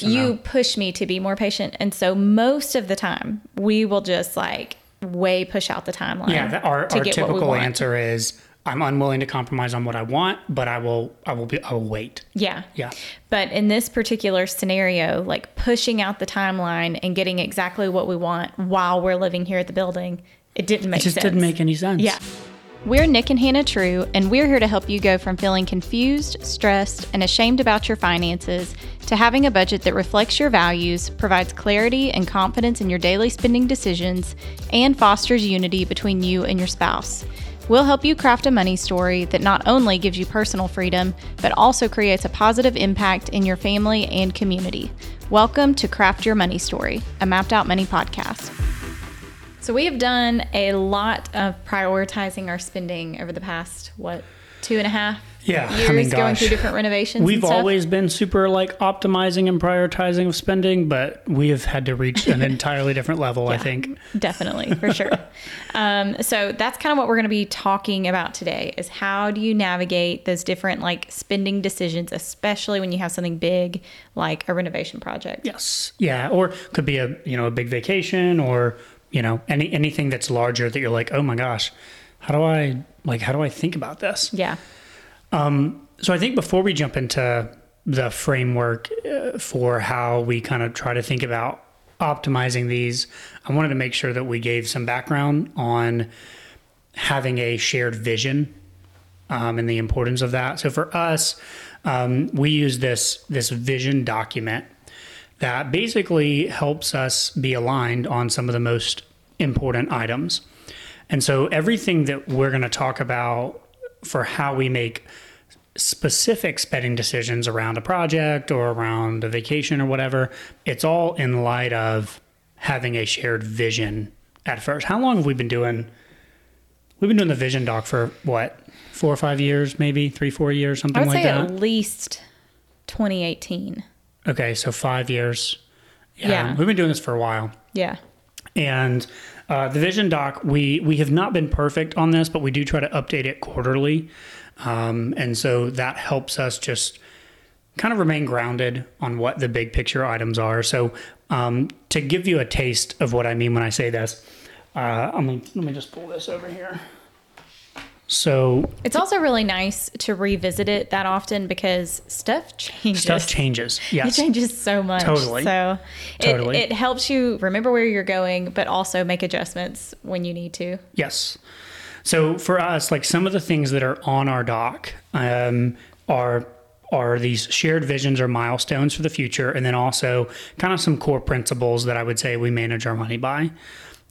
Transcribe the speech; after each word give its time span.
you 0.00 0.36
push 0.42 0.76
me 0.76 0.92
to 0.92 1.06
be 1.06 1.20
more 1.20 1.36
patient. 1.36 1.76
And 1.78 1.94
so 1.94 2.14
most 2.14 2.74
of 2.74 2.88
the 2.88 2.96
time, 2.96 3.40
we 3.56 3.84
will 3.84 4.00
just 4.00 4.36
like 4.36 4.76
way 5.02 5.44
push 5.44 5.70
out 5.70 5.84
the 5.84 5.92
timeline. 5.92 6.30
Yeah, 6.30 6.48
that, 6.48 6.64
our, 6.64 6.82
our 6.84 6.88
get 6.88 7.16
what 7.16 7.28
we 7.28 7.34
typical 7.34 7.54
answer 7.54 7.96
is 7.96 8.40
I'm 8.66 8.82
unwilling 8.82 9.20
to 9.20 9.26
compromise 9.26 9.74
on 9.74 9.84
what 9.84 9.94
I 9.94 10.02
want, 10.02 10.40
but 10.48 10.66
I 10.66 10.78
will 10.78 11.14
I 11.26 11.34
will 11.34 11.46
be 11.46 11.62
I 11.62 11.74
will 11.74 11.84
wait. 11.84 12.24
Yeah. 12.32 12.64
Yeah. 12.74 12.90
But 13.30 13.52
in 13.52 13.68
this 13.68 13.88
particular 13.88 14.46
scenario, 14.46 15.22
like 15.22 15.54
pushing 15.54 16.00
out 16.00 16.18
the 16.18 16.26
timeline 16.26 16.98
and 17.02 17.14
getting 17.14 17.38
exactly 17.38 17.88
what 17.88 18.08
we 18.08 18.16
want 18.16 18.56
while 18.58 19.00
we're 19.00 19.16
living 19.16 19.44
here 19.46 19.58
at 19.58 19.66
the 19.66 19.72
building, 19.72 20.22
it 20.54 20.66
didn't 20.66 20.90
make 20.90 21.00
It 21.02 21.04
just 21.04 21.14
sense. 21.14 21.22
didn't 21.24 21.40
make 21.40 21.60
any 21.60 21.74
sense. 21.74 22.02
Yeah. 22.02 22.18
We're 22.86 23.06
Nick 23.06 23.30
and 23.30 23.38
Hannah 23.38 23.64
True, 23.64 24.06
and 24.12 24.30
we're 24.30 24.46
here 24.46 24.60
to 24.60 24.66
help 24.66 24.90
you 24.90 25.00
go 25.00 25.16
from 25.16 25.38
feeling 25.38 25.64
confused, 25.64 26.44
stressed, 26.44 27.08
and 27.14 27.22
ashamed 27.22 27.58
about 27.58 27.88
your 27.88 27.96
finances 27.96 28.74
to 29.06 29.16
having 29.16 29.46
a 29.46 29.50
budget 29.50 29.80
that 29.82 29.94
reflects 29.94 30.38
your 30.38 30.50
values, 30.50 31.08
provides 31.08 31.54
clarity 31.54 32.10
and 32.10 32.28
confidence 32.28 32.82
in 32.82 32.90
your 32.90 32.98
daily 32.98 33.30
spending 33.30 33.66
decisions, 33.66 34.36
and 34.70 34.98
fosters 34.98 35.46
unity 35.46 35.86
between 35.86 36.22
you 36.22 36.44
and 36.44 36.58
your 36.58 36.68
spouse. 36.68 37.24
We'll 37.70 37.84
help 37.84 38.04
you 38.04 38.14
craft 38.14 38.44
a 38.44 38.50
money 38.50 38.76
story 38.76 39.24
that 39.26 39.40
not 39.40 39.66
only 39.66 39.96
gives 39.96 40.18
you 40.18 40.26
personal 40.26 40.68
freedom, 40.68 41.14
but 41.40 41.52
also 41.56 41.88
creates 41.88 42.26
a 42.26 42.28
positive 42.28 42.76
impact 42.76 43.30
in 43.30 43.46
your 43.46 43.56
family 43.56 44.04
and 44.08 44.34
community. 44.34 44.90
Welcome 45.30 45.74
to 45.76 45.88
Craft 45.88 46.26
Your 46.26 46.34
Money 46.34 46.58
Story, 46.58 47.00
a 47.22 47.24
mapped 47.24 47.54
out 47.54 47.66
money 47.66 47.86
podcast. 47.86 48.52
So 49.64 49.72
we 49.72 49.86
have 49.86 49.96
done 49.96 50.46
a 50.52 50.74
lot 50.74 51.34
of 51.34 51.54
prioritizing 51.64 52.48
our 52.48 52.58
spending 52.58 53.22
over 53.22 53.32
the 53.32 53.40
past 53.40 53.92
what 53.96 54.22
two 54.60 54.76
and 54.76 54.86
a 54.86 54.90
half 54.90 55.22
Yeah, 55.44 55.68
I 55.70 55.76
years 55.78 55.90
mean, 55.90 56.10
going 56.10 56.34
through 56.34 56.48
different 56.48 56.74
renovations. 56.74 57.24
We've 57.24 57.44
always 57.44 57.86
been 57.86 58.10
super 58.10 58.50
like 58.50 58.78
optimizing 58.78 59.48
and 59.48 59.58
prioritizing 59.58 60.26
of 60.26 60.36
spending, 60.36 60.88
but 60.88 61.26
we 61.26 61.48
have 61.48 61.64
had 61.64 61.86
to 61.86 61.96
reach 61.96 62.26
an 62.26 62.42
entirely 62.52 62.92
different 62.92 63.20
level, 63.20 63.48
I 63.48 63.56
think. 63.56 63.98
definitely 64.18 64.74
for 64.74 64.92
sure. 64.92 65.18
um, 65.74 66.22
so 66.22 66.52
that's 66.52 66.76
kind 66.76 66.92
of 66.92 66.98
what 66.98 67.08
we're 67.08 67.16
going 67.16 67.24
to 67.24 67.30
be 67.30 67.46
talking 67.46 68.06
about 68.06 68.34
today: 68.34 68.74
is 68.76 68.88
how 68.88 69.30
do 69.30 69.40
you 69.40 69.54
navigate 69.54 70.26
those 70.26 70.44
different 70.44 70.82
like 70.82 71.06
spending 71.08 71.62
decisions, 71.62 72.12
especially 72.12 72.80
when 72.80 72.92
you 72.92 72.98
have 72.98 73.12
something 73.12 73.38
big 73.38 73.82
like 74.14 74.48
a 74.48 74.54
renovation 74.54 75.00
project. 75.00 75.44
Yes. 75.44 75.92
Yeah. 75.98 76.28
Or 76.28 76.48
could 76.72 76.84
be 76.84 76.98
a 76.98 77.16
you 77.24 77.36
know, 77.36 77.46
a 77.46 77.50
big 77.50 77.68
vacation 77.68 78.40
or, 78.40 78.76
you 79.14 79.22
know, 79.22 79.40
any 79.46 79.72
anything 79.72 80.10
that's 80.10 80.28
larger 80.28 80.68
that 80.68 80.80
you're 80.80 80.90
like, 80.90 81.12
oh 81.12 81.22
my 81.22 81.36
gosh, 81.36 81.72
how 82.18 82.34
do 82.34 82.42
I 82.42 82.82
like 83.04 83.20
how 83.20 83.32
do 83.32 83.42
I 83.42 83.48
think 83.48 83.76
about 83.76 84.00
this? 84.00 84.30
Yeah. 84.34 84.56
So 86.00 86.12
I 86.12 86.18
think 86.18 86.34
before 86.34 86.62
we 86.62 86.74
jump 86.74 86.96
into 86.96 87.48
the 87.86 88.10
framework 88.10 88.90
uh, 89.08 89.38
for 89.38 89.78
how 89.78 90.20
we 90.20 90.40
kind 90.40 90.62
of 90.64 90.74
try 90.74 90.94
to 90.94 91.02
think 91.02 91.22
about 91.22 91.62
optimizing 92.00 92.66
these, 92.66 93.06
I 93.46 93.52
wanted 93.52 93.68
to 93.68 93.76
make 93.76 93.94
sure 93.94 94.12
that 94.12 94.24
we 94.24 94.40
gave 94.40 94.68
some 94.68 94.84
background 94.84 95.52
on 95.54 96.10
having 96.94 97.38
a 97.38 97.56
shared 97.56 97.94
vision 97.94 98.52
um, 99.30 99.60
and 99.60 99.70
the 99.70 99.78
importance 99.78 100.22
of 100.22 100.32
that. 100.32 100.58
So 100.58 100.70
for 100.70 100.94
us, 100.96 101.40
um, 101.84 102.28
we 102.32 102.50
use 102.50 102.80
this 102.80 103.24
this 103.28 103.50
vision 103.50 104.04
document 104.04 104.64
that 105.38 105.72
basically 105.72 106.46
helps 106.46 106.94
us 106.94 107.30
be 107.30 107.52
aligned 107.54 108.06
on 108.06 108.30
some 108.30 108.48
of 108.48 108.52
the 108.52 108.60
most 108.60 109.02
important 109.38 109.90
items. 109.92 110.40
And 111.10 111.22
so 111.22 111.46
everything 111.46 112.04
that 112.06 112.28
we're 112.28 112.50
going 112.50 112.62
to 112.62 112.68
talk 112.68 113.00
about 113.00 113.60
for 114.04 114.24
how 114.24 114.54
we 114.54 114.68
make 114.68 115.04
specific 115.76 116.58
spending 116.58 116.94
decisions 116.94 117.48
around 117.48 117.76
a 117.76 117.80
project 117.80 118.50
or 118.50 118.70
around 118.70 119.24
a 119.24 119.28
vacation 119.28 119.80
or 119.80 119.86
whatever, 119.86 120.30
it's 120.64 120.84
all 120.84 121.14
in 121.14 121.42
light 121.42 121.72
of 121.72 122.20
having 122.56 122.96
a 122.96 123.04
shared 123.04 123.42
vision 123.42 124.12
at 124.46 124.62
first. 124.62 124.86
How 124.86 125.00
long 125.00 125.16
have 125.16 125.26
we 125.26 125.34
been 125.34 125.48
doing? 125.48 125.86
We've 127.00 127.08
been 127.08 127.16
doing 127.16 127.28
the 127.28 127.34
vision 127.34 127.64
doc 127.64 127.86
for 127.86 128.12
what, 128.22 128.58
four 128.92 129.12
or 129.12 129.16
five 129.16 129.40
years, 129.40 129.78
maybe 129.78 130.08
three, 130.08 130.30
four 130.30 130.52
years, 130.52 130.80
something 130.80 131.02
I 131.02 131.06
would 131.06 131.14
like 131.14 131.22
say 131.24 131.24
that. 131.24 131.50
at 131.50 131.56
least 131.56 132.22
2018. 132.86 133.82
Okay, 134.26 134.54
so 134.54 134.72
five 134.72 135.10
years. 135.10 135.58
Yeah. 136.16 136.54
we've 136.56 136.66
been 136.66 136.76
doing 136.76 136.88
this 136.88 137.00
for 137.00 137.14
a 137.14 137.18
while. 137.18 137.50
Yeah. 137.72 137.96
And 138.56 139.06
uh, 139.48 139.68
the 139.68 139.80
vision 139.80 140.08
doc, 140.08 140.42
we 140.44 140.80
we 140.80 140.96
have 140.98 141.10
not 141.10 141.32
been 141.32 141.48
perfect 141.48 141.96
on 141.96 142.10
this, 142.12 142.28
but 142.28 142.40
we 142.40 142.50
do 142.50 142.64
try 142.64 142.80
to 142.80 142.88
update 142.88 143.26
it 143.26 143.40
quarterly, 143.40 144.08
um, 144.58 145.12
and 145.16 145.36
so 145.36 145.70
that 145.70 145.96
helps 145.96 146.38
us 146.38 146.58
just 146.58 146.98
kind 147.76 147.92
of 147.92 147.98
remain 147.98 148.24
grounded 148.24 148.84
on 149.00 149.18
what 149.18 149.40
the 149.40 149.48
big 149.48 149.72
picture 149.72 150.04
items 150.04 150.38
are. 150.38 150.62
So 150.62 150.92
um, 151.30 151.68
to 151.88 152.00
give 152.00 152.28
you 152.28 152.38
a 152.38 152.44
taste 152.44 152.94
of 153.00 153.12
what 153.12 153.26
I 153.26 153.34
mean 153.34 153.54
when 153.54 153.64
I 153.64 153.70
say 153.70 153.90
this, 153.90 154.24
uh, 154.76 155.10
I'm 155.12 155.26
let 155.26 155.56
me 155.56 155.72
just 155.72 155.90
pull 155.92 156.06
this 156.06 156.28
over 156.28 156.48
here. 156.48 156.80
So 158.06 158.70
It's 158.84 158.96
also 158.96 159.18
really 159.18 159.44
nice 159.44 159.90
to 160.00 160.14
revisit 160.14 160.68
it 160.68 160.90
that 160.90 161.06
often 161.06 161.46
because 161.46 162.02
stuff 162.06 162.56
changes. 162.56 163.02
stuff 163.02 163.26
changes. 163.26 163.80
Yes. 163.90 164.18
It 164.18 164.22
changes 164.22 164.56
so 164.56 164.82
much. 164.82 165.02
Totally. 165.04 165.42
So 165.44 165.78
it, 166.20 166.22
Totally. 166.22 166.58
it 166.58 166.72
helps 166.72 167.08
you 167.08 167.38
remember 167.38 167.72
where 167.72 167.84
you're 167.84 168.02
going, 168.02 168.50
but 168.50 168.66
also 168.66 169.04
make 169.04 169.22
adjustments 169.22 169.94
when 170.02 170.24
you 170.24 170.34
need 170.34 170.52
to. 170.54 170.78
Yes. 170.94 171.38
So 172.02 172.36
for 172.38 172.60
us, 172.60 172.90
like 172.90 173.04
some 173.04 173.26
of 173.26 173.32
the 173.32 173.40
things 173.40 173.70
that 173.70 173.82
are 173.82 173.98
on 174.04 174.28
our 174.28 174.44
doc 174.44 174.92
um, 175.14 175.76
are 176.08 176.46
are 176.92 177.18
these 177.18 177.44
shared 177.50 177.84
visions 177.84 178.20
or 178.20 178.28
milestones 178.28 178.94
for 178.94 179.02
the 179.02 179.08
future, 179.08 179.50
and 179.50 179.64
then 179.66 179.74
also 179.74 180.28
kind 180.58 180.72
of 180.72 180.80
some 180.80 180.96
core 180.98 181.20
principles 181.20 181.86
that 181.86 181.96
I 181.96 182.02
would 182.02 182.18
say 182.18 182.36
we 182.36 182.50
manage 182.50 182.86
our 182.86 182.94
money 182.94 183.16
by. 183.16 183.50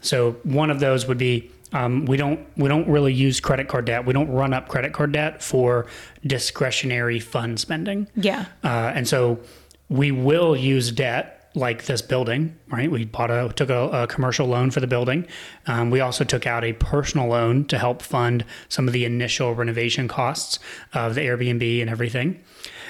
So 0.02 0.34
one 0.44 0.70
of 0.70 0.80
those 0.82 1.08
would 1.08 1.18
be 1.20 1.50
um, 1.74 2.06
we 2.06 2.18
don't 2.18 2.40
we 2.56 2.70
don't 2.70 2.88
really 2.88 3.14
use 3.14 3.40
credit 3.40 3.68
card 3.68 3.86
debt. 3.86 4.06
We 4.06 4.14
don't 4.14 4.30
run 4.30 4.54
up 4.54 4.68
credit 4.70 4.94
card 4.94 5.12
debt 5.12 5.42
for 5.44 5.88
discretionary 6.26 7.20
fund 7.20 7.60
spending. 7.60 8.08
Yeah. 8.16 8.46
Uh, 8.64 8.92
and 8.96 9.08
so 9.08 9.40
we 9.90 10.12
will 10.12 10.56
use 10.56 10.92
debt 10.92 11.43
like 11.56 11.86
this 11.86 12.02
building, 12.02 12.56
right? 12.72 12.90
We 12.90 13.06
bought 13.06 13.30
a 13.30 13.52
took 13.56 13.70
a, 13.70 13.90
a 14.04 14.08
commercial 14.08 14.48
loan 14.48 14.72
for 14.72 14.80
the 14.80 14.88
building. 14.88 15.28
Um, 15.68 15.92
we 15.92 16.00
also 16.00 16.24
took 16.24 16.48
out 16.48 16.64
a 16.64 16.74
personal 16.74 17.28
loan 17.28 17.66
to 17.66 17.78
help 17.78 18.02
fund 18.02 18.44
some 18.70 18.88
of 18.88 18.94
the 18.94 19.06
initial 19.06 19.54
renovation 19.54 20.08
costs 20.08 20.58
of 20.94 21.14
the 21.16 21.22
Airbnb 21.22 21.80
and 21.82 21.90
everything. 21.90 22.40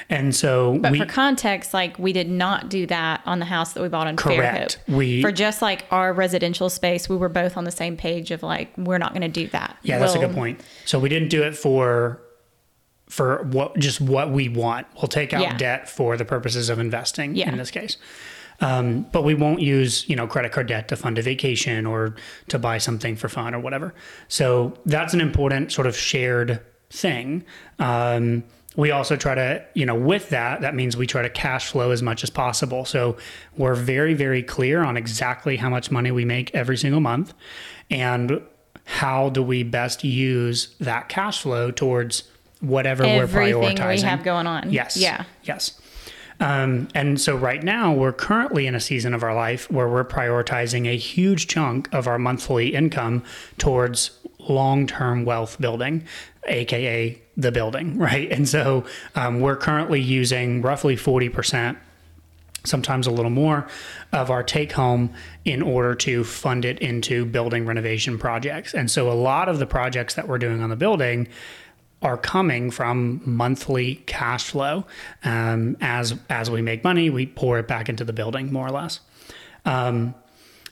And 0.09 0.35
so 0.35 0.77
But 0.79 0.91
we 0.93 0.99
for 0.99 1.05
context, 1.05 1.73
like 1.73 1.97
we 1.97 2.13
did 2.13 2.29
not 2.29 2.69
do 2.69 2.85
that 2.87 3.21
on 3.25 3.39
the 3.39 3.45
house 3.45 3.73
that 3.73 3.81
we 3.81 3.87
bought 3.89 4.07
in 4.07 4.15
Correct. 4.17 4.79
Fairhope. 4.87 4.95
We- 4.97 5.21
for 5.21 5.31
just 5.31 5.61
like 5.61 5.85
our 5.91 6.13
residential 6.13 6.69
space, 6.69 7.07
we 7.09 7.15
were 7.17 7.29
both 7.29 7.55
on 7.57 7.63
the 7.63 7.71
same 7.71 7.97
page 7.97 8.31
of 8.31 8.43
like 8.43 8.71
we're 8.77 8.97
not 8.97 9.11
going 9.13 9.21
to 9.21 9.27
do 9.27 9.47
that. 9.49 9.77
yeah, 9.83 9.99
that's 9.99 10.13
a 10.15 10.19
We'll- 10.19 10.27
good 10.29 10.35
point. 10.35 10.61
So 10.85 10.99
we 10.99 11.09
didn't 11.09 11.29
do 11.29 11.43
it 11.43 11.55
for 11.57 12.21
for 13.09 13.43
what 13.51 13.77
just 13.77 14.01
what 14.01 14.31
we 14.31 14.49
want. 14.49 14.87
We'll 14.95 15.07
take 15.07 15.33
out 15.33 15.41
Yeah. 15.41 15.57
debt 15.57 15.89
for 15.89 16.17
the 16.17 16.25
purposes 16.25 16.69
of 16.69 16.79
investing 16.79 17.35
Yeah. 17.35 17.49
in 17.49 17.57
this 17.57 17.69
case. 17.71 17.97
Um, 18.63 19.05
but 19.11 19.23
we 19.23 19.33
won't 19.35 19.59
use, 19.59 20.07
you 20.07 20.15
know, 20.15 20.25
credit 20.25 20.53
card 20.53 20.67
debt 20.67 20.87
to 20.87 20.95
fund 20.95 21.17
a 21.17 21.21
vacation 21.21 21.85
or 21.85 22.15
to 22.47 22.57
buy 22.57 22.77
something 22.77 23.17
for 23.17 23.27
fun 23.27 23.53
or 23.53 23.59
whatever. 23.59 23.93
So 24.29 24.73
that's 24.85 25.13
an 25.13 25.19
important 25.19 25.71
sort 25.73 25.85
of 25.85 25.97
shared 25.97 26.61
thing. 26.89 27.43
Um, 27.79 28.45
we 28.77 28.89
also 28.89 29.17
try 29.17 29.35
to, 29.35 29.63
you 29.73 29.85
know, 29.85 29.95
with 29.95 30.29
that, 30.29 30.61
that 30.61 30.75
means 30.75 30.95
we 30.95 31.05
try 31.05 31.21
to 31.21 31.29
cash 31.29 31.71
flow 31.71 31.91
as 31.91 32.01
much 32.01 32.23
as 32.23 32.29
possible. 32.29 32.85
So 32.85 33.17
we're 33.57 33.75
very, 33.75 34.13
very 34.13 34.41
clear 34.41 34.81
on 34.83 34.95
exactly 34.95 35.57
how 35.57 35.69
much 35.69 35.91
money 35.91 36.11
we 36.11 36.23
make 36.23 36.55
every 36.55 36.77
single 36.77 37.01
month 37.01 37.33
and 37.91 38.41
how 38.85 39.29
do 39.29 39.43
we 39.43 39.63
best 39.63 40.05
use 40.05 40.73
that 40.79 41.09
cash 41.09 41.41
flow 41.41 41.69
towards 41.69 42.23
whatever 42.61 43.03
we're 43.03 43.23
Everything 43.23 43.55
prioritizing. 43.55 44.03
we 44.03 44.07
have 44.07 44.23
going 44.23 44.47
on. 44.47 44.71
Yes. 44.71 44.95
Yeah. 44.95 45.25
Yes. 45.43 45.79
Um, 46.39 46.87
and 46.93 47.19
so 47.19 47.35
right 47.35 47.63
now 47.63 47.93
we're 47.93 48.13
currently 48.13 48.67
in 48.67 48.75
a 48.75 48.79
season 48.79 49.13
of 49.13 49.23
our 49.23 49.35
life 49.35 49.69
where 49.71 49.87
we're 49.87 50.05
prioritizing 50.05 50.87
a 50.87 50.97
huge 50.97 51.47
chunk 51.47 51.93
of 51.93 52.07
our 52.07 52.19
monthly 52.19 52.73
income 52.73 53.23
towards 53.57 54.11
long-term 54.39 55.25
wealth 55.25 55.59
building, 55.59 56.03
aka 56.47 57.19
the 57.37 57.51
building, 57.51 57.97
right? 58.09 58.31
And 58.31 58.47
so 58.47 58.85
um, 59.15 59.39
we're 59.39 59.55
currently 59.55 60.01
using 60.01 60.61
roughly 60.61 60.95
forty 60.95 61.29
percent 61.29 61.77
sometimes 62.65 63.07
a 63.07 63.11
little 63.11 63.31
more 63.31 63.67
of 64.11 64.31
our 64.31 64.43
take 64.43 64.71
home 64.71 65.13
in 65.43 65.61
order 65.61 65.93
to 65.93 66.23
fund 66.23 66.63
it 66.65 66.79
into 66.79 67.25
building 67.25 67.65
renovation 67.65 68.17
projects. 68.17 68.73
And 68.73 68.89
so 68.89 69.11
a 69.11 69.13
lot 69.13 69.49
of 69.49 69.59
the 69.59 69.65
projects 69.65 70.15
that 70.15 70.27
we're 70.27 70.37
doing 70.37 70.61
on 70.61 70.69
the 70.69 70.75
building 70.75 71.27
are 72.03 72.17
coming 72.17 72.69
from 72.69 73.21
monthly 73.25 73.95
cash 74.05 74.49
flow. 74.49 74.85
Um, 75.23 75.77
as 75.81 76.15
as 76.29 76.51
we 76.51 76.61
make 76.61 76.83
money, 76.83 77.09
we 77.09 77.25
pour 77.25 77.59
it 77.59 77.67
back 77.67 77.89
into 77.89 78.03
the 78.03 78.13
building 78.13 78.51
more 78.51 78.67
or 78.67 78.71
less. 78.71 78.99
Um, 79.65 80.13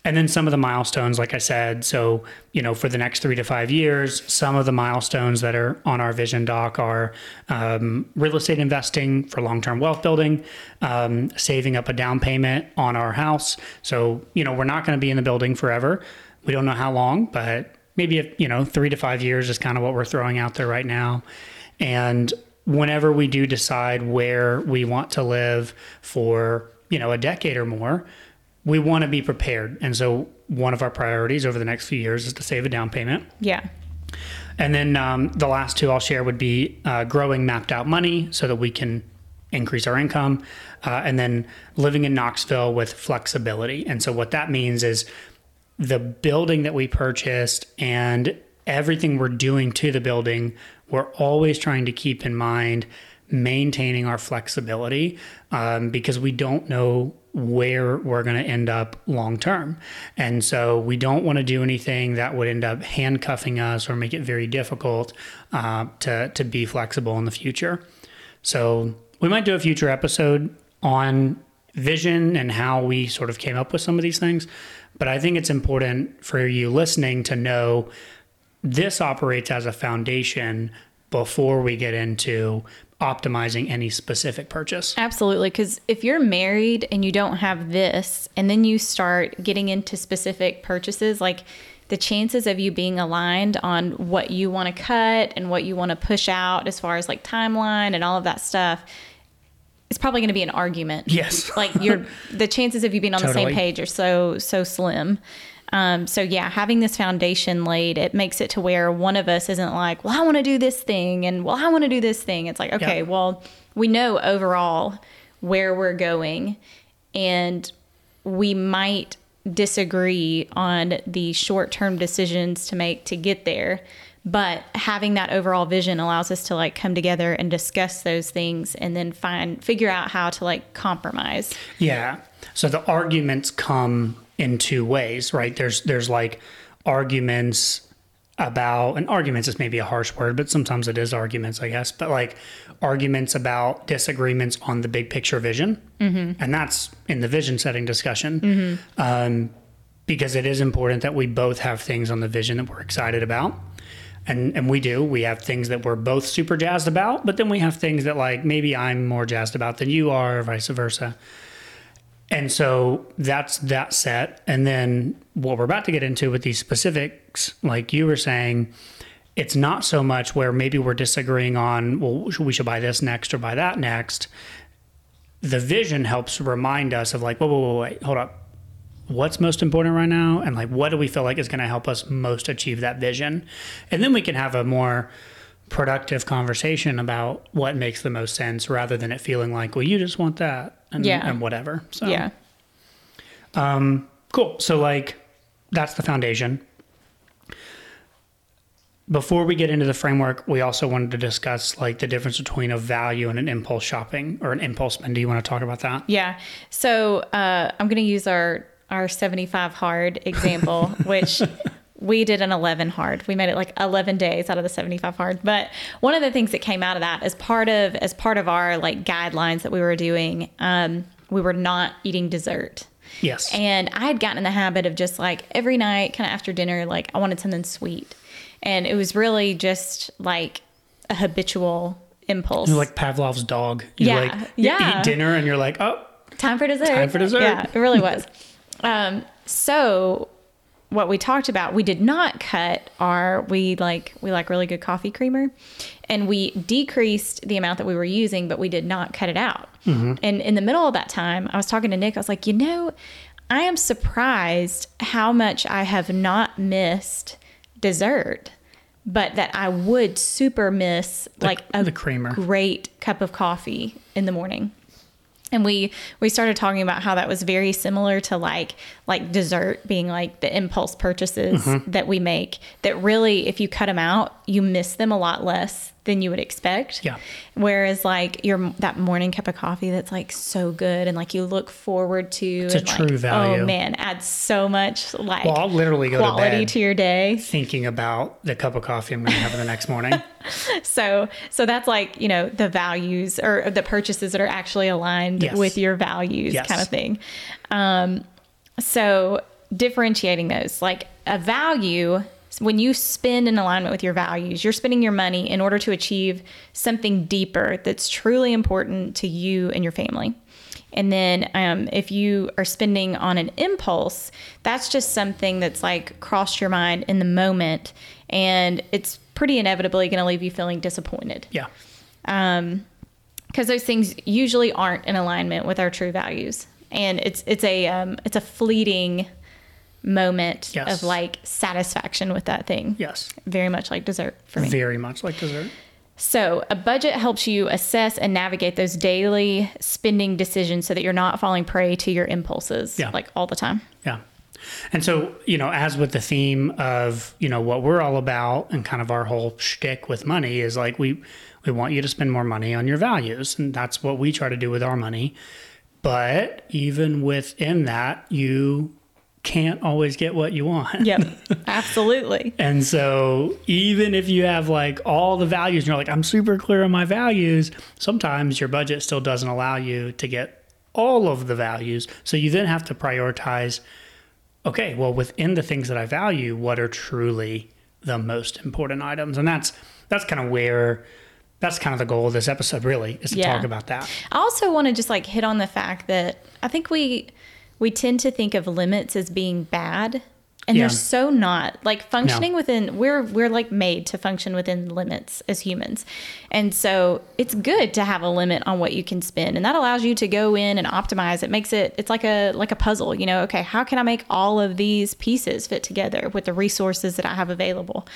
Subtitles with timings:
[0.03, 1.85] and then some of the milestones, like I said.
[1.85, 2.23] So,
[2.53, 5.79] you know, for the next three to five years, some of the milestones that are
[5.85, 7.13] on our vision doc are
[7.49, 10.43] um, real estate investing for long term wealth building,
[10.81, 13.57] um, saving up a down payment on our house.
[13.83, 16.01] So, you know, we're not going to be in the building forever.
[16.45, 19.57] We don't know how long, but maybe, if, you know, three to five years is
[19.57, 21.23] kind of what we're throwing out there right now.
[21.79, 22.33] And
[22.65, 27.65] whenever we do decide where we want to live for, you know, a decade or
[27.65, 28.05] more,
[28.65, 29.77] we want to be prepared.
[29.81, 32.69] And so one of our priorities over the next few years is to save a
[32.69, 33.25] down payment.
[33.39, 33.67] Yeah.
[34.57, 38.27] And then um, the last two I'll share would be uh, growing mapped out money
[38.31, 39.03] so that we can
[39.51, 40.43] increase our income.
[40.83, 43.85] Uh, and then living in Knoxville with flexibility.
[43.87, 45.05] And so what that means is
[45.81, 48.37] the building that we purchased and
[48.67, 50.55] everything we're doing to the building,
[50.89, 52.85] we're always trying to keep in mind
[53.31, 55.17] maintaining our flexibility
[55.51, 59.75] um, because we don't know where we're going to end up long term.
[60.17, 63.95] And so we don't want to do anything that would end up handcuffing us or
[63.95, 65.13] make it very difficult
[65.51, 67.83] uh, to, to be flexible in the future.
[68.43, 71.41] So we might do a future episode on
[71.73, 74.45] vision and how we sort of came up with some of these things.
[75.01, 77.89] But I think it's important for you listening to know
[78.61, 80.69] this operates as a foundation
[81.09, 82.63] before we get into
[83.01, 84.93] optimizing any specific purchase.
[84.99, 85.49] Absolutely.
[85.49, 89.97] Because if you're married and you don't have this, and then you start getting into
[89.97, 91.45] specific purchases, like
[91.87, 95.75] the chances of you being aligned on what you want to cut and what you
[95.75, 98.85] want to push out as far as like timeline and all of that stuff
[99.91, 101.09] it's probably going to be an argument.
[101.09, 101.51] Yes.
[101.57, 103.43] like you're the chances of you being on Totally.
[103.43, 105.19] the same page are so so slim.
[105.73, 109.49] Um, so yeah, having this foundation laid, it makes it to where one of us
[109.49, 111.99] isn't like, well, I want to do this thing, and well, I want to do
[111.99, 112.47] this thing.
[112.47, 113.07] It's like, okay, Yep.
[113.07, 113.43] well,
[113.75, 114.97] we know overall
[115.41, 116.55] where we're going,
[117.13, 117.69] and
[118.23, 119.17] we might
[119.53, 123.81] disagree on the short term decisions to make to get there.
[124.23, 128.75] But having that overall vision allows us to like come together and discuss those things
[128.75, 131.53] and then find figure out how to like compromise.
[131.79, 132.19] Yeah.
[132.53, 135.55] So the arguments come in two ways, right?
[135.55, 136.39] There's there's like
[136.85, 137.87] arguments
[138.37, 141.91] about and arguments is maybe a harsh word, but sometimes it is arguments, I guess.
[141.91, 142.35] But like
[142.81, 146.41] arguments about disagreements on the big picture vision, mm-hmm.
[146.41, 149.49] and that's in the vision setting discussion, um,
[150.05, 153.23] because it is important that we both have things on the vision that we're excited
[153.23, 153.59] about.
[154.31, 155.03] And, and we do.
[155.03, 158.15] We have things that we're both super jazzed about, but then we have things that
[158.15, 161.17] like maybe I'm more jazzed about than you are, or vice versa.
[162.29, 164.41] And so that's that set.
[164.47, 168.73] And then what we're about to get into with these specifics, like you were saying,
[169.35, 173.33] it's not so much where maybe we're disagreeing on, well, we should buy this next
[173.33, 174.29] or buy that next.
[175.41, 178.40] The vision helps remind us of like, whoa, whoa, whoa, wait, hold up.
[179.11, 180.39] What's most important right now?
[180.39, 182.99] And like, what do we feel like is going to help us most achieve that
[182.99, 183.45] vision?
[183.91, 185.09] And then we can have a more
[185.69, 189.97] productive conversation about what makes the most sense rather than it feeling like, well, you
[189.97, 191.21] just want that and, Yeah.
[191.27, 191.83] and whatever.
[191.91, 192.29] So, Yeah.
[194.33, 194.59] cool.
[194.59, 195.15] So, like,
[195.71, 196.59] that's the foundation.
[199.09, 202.71] Before we get into the framework, we also wanted to discuss like the difference between
[202.71, 205.15] a value and an impulse shopping or an impulse spend.
[205.15, 206.03] Do you want to talk about that?
[206.07, 206.39] Yeah.
[206.69, 211.41] So uh, I'm going to use our our 75 hard example, which
[211.99, 213.25] we did an 11 hard.
[213.27, 215.39] We made it like 11 days out of the 75 hard.
[215.43, 215.69] But
[216.01, 218.47] one of the things that came out of that as part of as part of
[218.49, 222.85] our like guidelines that we were doing, um, we were not eating dessert.
[223.21, 223.53] Yes.
[223.53, 226.53] And I had gotten in the habit of just like every night, kind of after
[226.53, 228.15] dinner, like I wanted something sweet.
[228.63, 230.61] And it was really just like
[231.09, 232.69] a habitual impulse.
[232.69, 233.83] You're like Pavlov's dog.
[233.97, 234.99] You Yeah, like yeah.
[234.99, 236.03] eat dinner and you're like, oh,
[236.37, 236.87] time for dessert.
[236.87, 237.41] Time for dessert.
[237.41, 238.25] Yeah, it really was.
[238.83, 240.29] um, so
[240.89, 244.81] what we talked about, we did not cut our we like we like really good
[244.81, 245.49] coffee creamer,
[246.09, 249.37] and we decreased the amount that we were using, but we did not cut it
[249.37, 249.69] out.
[250.21, 252.17] And in the middle of that time, I was talking to Nick.
[252.17, 252.91] I was like, you know,
[253.49, 257.37] I am surprised how much I have not missed
[257.79, 258.51] dessert.
[259.03, 262.31] But that I would super miss like a the creamer.
[262.35, 264.71] great cup of coffee in the morning
[265.51, 268.73] and we we started talking about how that was very similar to like
[269.07, 271.91] like dessert being like the impulse purchases Mm-hmm.
[271.91, 275.43] that we make that really if you cut them out you miss them a lot
[275.43, 277.17] less than you would expect Yeah.
[277.53, 281.45] whereas like your that morning cup of coffee that's like so good and like you
[281.45, 283.61] look forward to it's a and, like, true value.
[283.61, 286.67] oh man adds so much like Well, I'll literally go to quality bed.
[286.69, 289.89] to your day thinking about the cup of coffee I'm going to have the next
[289.89, 290.13] morning.
[290.83, 295.43] so so that's like you know the values or the purchases that are actually aligned
[295.43, 295.55] Yes.
[295.55, 296.67] with your values Yes.
[296.67, 297.19] kind of thing
[297.69, 298.23] um
[298.79, 299.41] so
[299.75, 302.23] differentiating those, like a value,
[302.59, 305.91] when you spend in alignment with your values, you're spending your money in order to
[305.91, 306.43] achieve
[306.73, 310.35] something deeper that's truly important to you and your family.
[310.93, 314.31] And then um, if you are spending on an impulse,
[314.63, 317.93] that's just something that's like crossed your mind in the moment,
[318.29, 321.47] and it's pretty inevitably going to leave you feeling disappointed.
[321.51, 321.67] Yeah.
[322.25, 322.85] Um,
[323.47, 327.87] because those things usually aren't in alignment with our true values, and it's it's a
[327.87, 329.27] um, it's a fleeting
[330.03, 330.95] moment Yes.
[331.01, 332.95] of like satisfaction with that thing.
[332.97, 333.29] Yes.
[333.45, 334.69] Very much like dessert for me.
[334.69, 335.69] Very much like dessert.
[336.17, 341.13] So, a budget helps you assess and navigate those daily spending decisions so that you're
[341.13, 343.09] not falling prey to your impulses Yeah.
[343.11, 343.81] like all the time.
[344.05, 344.19] Yeah.
[344.93, 348.71] And so, you know, as with the theme of, you know, what we're all about
[348.71, 351.21] and kind of our whole shtick with money is like we
[351.65, 353.57] we want you to spend more money on your values.
[353.57, 355.33] And that's what we try to do with our money.
[356.03, 358.93] But even within that, you
[359.43, 361.05] can't always get what you want.
[361.05, 361.21] Yep.
[361.67, 362.53] Absolutely.
[362.59, 366.57] And so, even if you have like all the values and you're like, I'm super
[366.57, 371.47] clear on my values, sometimes your budget still doesn't allow you to get all of
[371.47, 372.07] the values.
[372.23, 373.79] So, you then have to prioritize
[374.63, 377.71] okay, well, within the things that I value, what are truly
[378.01, 379.37] the most important items?
[379.39, 379.73] And that's
[380.09, 381.03] that's kind of where
[381.61, 383.53] that's kind of the goal of this episode, really, is to Yeah.
[383.55, 384.09] talk about that.
[384.31, 387.29] I also want to just like hit on the fact that I think we
[387.81, 390.21] we tend to think of limits as being bad
[390.67, 390.83] and Yeah.
[390.83, 391.79] they're so not.
[391.83, 396.05] Like functioning within we're we're like made to function within limits as humans.
[396.51, 399.75] And so it's good to have a limit on what you can spend and that
[399.75, 401.41] allows you to go in and optimize.
[401.41, 404.03] It makes it it's like a like a puzzle, you know, okay, how can I
[404.03, 408.07] make all of these pieces fit together with the resources that I have available?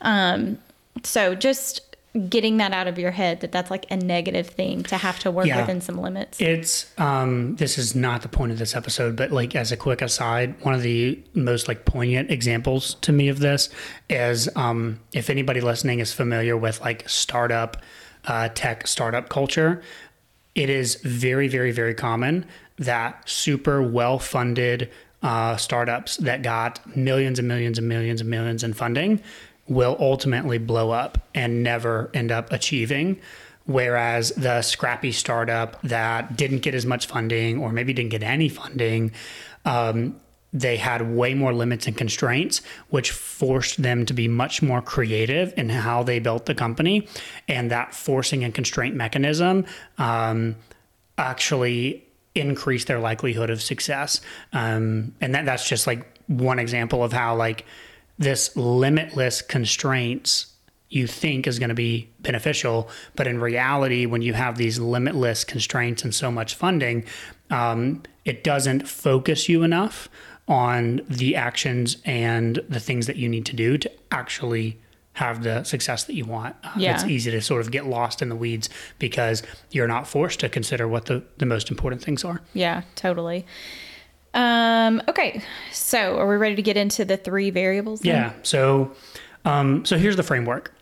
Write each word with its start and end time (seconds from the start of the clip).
Um 0.00 0.58
so 1.04 1.36
just 1.36 1.91
getting 2.28 2.58
that 2.58 2.72
out 2.72 2.86
of 2.86 2.98
your 2.98 3.10
head 3.10 3.40
that 3.40 3.52
that's 3.52 3.70
like 3.70 3.90
a 3.90 3.96
negative 3.96 4.46
thing 4.46 4.82
to 4.82 4.98
have 4.98 5.18
to 5.20 5.30
work 5.30 5.46
Yeah. 5.46 5.60
within 5.62 5.80
some 5.80 5.96
limits. 5.96 6.38
It's 6.40 6.86
um 6.98 7.56
this 7.56 7.78
is 7.78 7.94
not 7.94 8.20
the 8.22 8.28
point 8.28 8.52
of 8.52 8.58
this 8.58 8.76
episode, 8.76 9.16
but 9.16 9.30
like 9.32 9.56
as 9.56 9.72
a 9.72 9.76
quick 9.78 10.02
aside, 10.02 10.54
one 10.62 10.74
of 10.74 10.82
the 10.82 11.18
most 11.32 11.68
like 11.68 11.84
poignant 11.86 12.30
examples 12.30 12.94
to 13.00 13.12
me 13.12 13.28
of 13.28 13.38
this 13.38 13.70
is 14.10 14.48
um 14.56 15.00
if 15.12 15.30
anybody 15.30 15.60
listening 15.62 16.00
is 16.00 16.12
familiar 16.12 16.56
with 16.56 16.80
like 16.82 17.08
startup 17.08 17.78
uh 18.26 18.48
tech 18.54 18.86
startup 18.86 19.30
culture, 19.30 19.80
it 20.54 20.68
is 20.68 20.96
very, 20.96 21.48
very, 21.48 21.72
very 21.72 21.94
common 21.94 22.44
that 22.76 23.26
super 23.28 23.82
well 23.82 24.18
funded 24.18 24.90
uh, 25.22 25.56
startups 25.56 26.16
that 26.16 26.42
got 26.42 26.80
millions 26.96 27.38
and 27.38 27.46
millions 27.46 27.78
and 27.78 27.88
millions 27.88 28.20
and 28.20 28.28
millions 28.28 28.64
in 28.64 28.72
funding 28.72 29.20
will 29.68 29.96
ultimately 30.00 30.58
blow 30.58 30.90
up 30.90 31.18
and 31.34 31.62
never 31.62 32.10
end 32.14 32.32
up 32.32 32.52
achieving. 32.52 33.20
Whereas 33.64 34.30
the 34.30 34.60
scrappy 34.62 35.12
startup 35.12 35.80
that 35.82 36.36
didn't 36.36 36.58
get 36.58 36.74
as 36.74 36.84
much 36.84 37.06
funding 37.06 37.58
or 37.58 37.72
maybe 37.72 37.92
didn't 37.92 38.10
get 38.10 38.22
any 38.22 38.48
funding, 38.48 39.12
um, 39.64 40.20
they 40.52 40.76
had 40.76 41.00
way 41.14 41.32
more 41.32 41.54
limits 41.54 41.86
and 41.86 41.96
constraints, 41.96 42.60
which 42.90 43.10
forced 43.12 43.80
them 43.80 44.04
to 44.04 44.12
be 44.12 44.28
much 44.28 44.62
more 44.62 44.82
creative 44.82 45.54
in 45.56 45.68
how 45.70 46.02
they 46.02 46.18
built 46.18 46.44
the 46.46 46.54
company. 46.54 47.08
And 47.48 47.70
that 47.70 47.94
forcing 47.94 48.44
and 48.44 48.52
constraint 48.52 48.94
mechanism 48.94 49.64
um, 49.96 50.56
actually 51.16 52.04
increased 52.34 52.88
their 52.88 52.98
likelihood 52.98 53.48
of 53.48 53.62
success. 53.62 54.20
Um, 54.52 55.14
and 55.20 55.34
that, 55.34 55.46
that's 55.46 55.68
just 55.68 55.86
like 55.86 56.04
one 56.26 56.58
example 56.58 57.02
of 57.04 57.12
how, 57.12 57.36
like, 57.36 57.64
this 58.22 58.56
limitless 58.56 59.42
constraints 59.42 60.46
you 60.88 61.06
think 61.06 61.46
is 61.46 61.58
going 61.58 61.70
to 61.70 61.74
be 61.74 62.10
beneficial. 62.20 62.88
But 63.16 63.26
in 63.26 63.40
reality, 63.40 64.04
when 64.06 64.22
you 64.22 64.34
have 64.34 64.58
these 64.58 64.78
limitless 64.78 65.42
constraints 65.44 66.04
and 66.04 66.14
so 66.14 66.30
much 66.30 66.54
funding, 66.54 67.04
um, 67.50 68.02
it 68.24 68.44
doesn't 68.44 68.86
focus 68.86 69.48
you 69.48 69.62
enough 69.62 70.08
on 70.48 71.00
the 71.08 71.34
actions 71.34 71.96
and 72.04 72.60
the 72.68 72.80
things 72.80 73.06
that 73.06 73.16
you 73.16 73.28
need 73.28 73.46
to 73.46 73.56
do 73.56 73.78
to 73.78 73.90
actually 74.10 74.78
have 75.14 75.42
the 75.42 75.62
success 75.64 76.04
that 76.04 76.14
you 76.14 76.24
want. 76.24 76.56
Uh, 76.62 76.72
Yeah. 76.76 76.94
It's 76.94 77.04
easy 77.04 77.30
to 77.30 77.40
sort 77.40 77.60
of 77.60 77.70
get 77.70 77.86
lost 77.86 78.22
in 78.22 78.28
the 78.28 78.36
weeds 78.36 78.68
because 78.98 79.42
you're 79.70 79.88
not 79.88 80.06
forced 80.06 80.40
to 80.40 80.48
consider 80.48 80.88
what 80.88 81.06
the, 81.06 81.22
the 81.38 81.46
most 81.46 81.70
important 81.70 82.02
things 82.02 82.24
are. 82.24 82.40
Yeah, 82.54 82.82
totally. 82.96 83.46
Um, 84.34 85.02
okay, 85.08 85.42
so 85.72 86.18
are 86.18 86.28
we 86.28 86.36
ready 86.36 86.56
to 86.56 86.62
get 86.62 86.76
into 86.76 87.04
the 87.04 87.16
three 87.16 87.50
variables? 87.50 88.00
then? 88.00 88.14
Yeah. 88.14 88.32
So, 88.42 88.92
um, 89.44 89.84
so 89.84 89.98
here's 89.98 90.16
the 90.16 90.22
framework. 90.22 90.74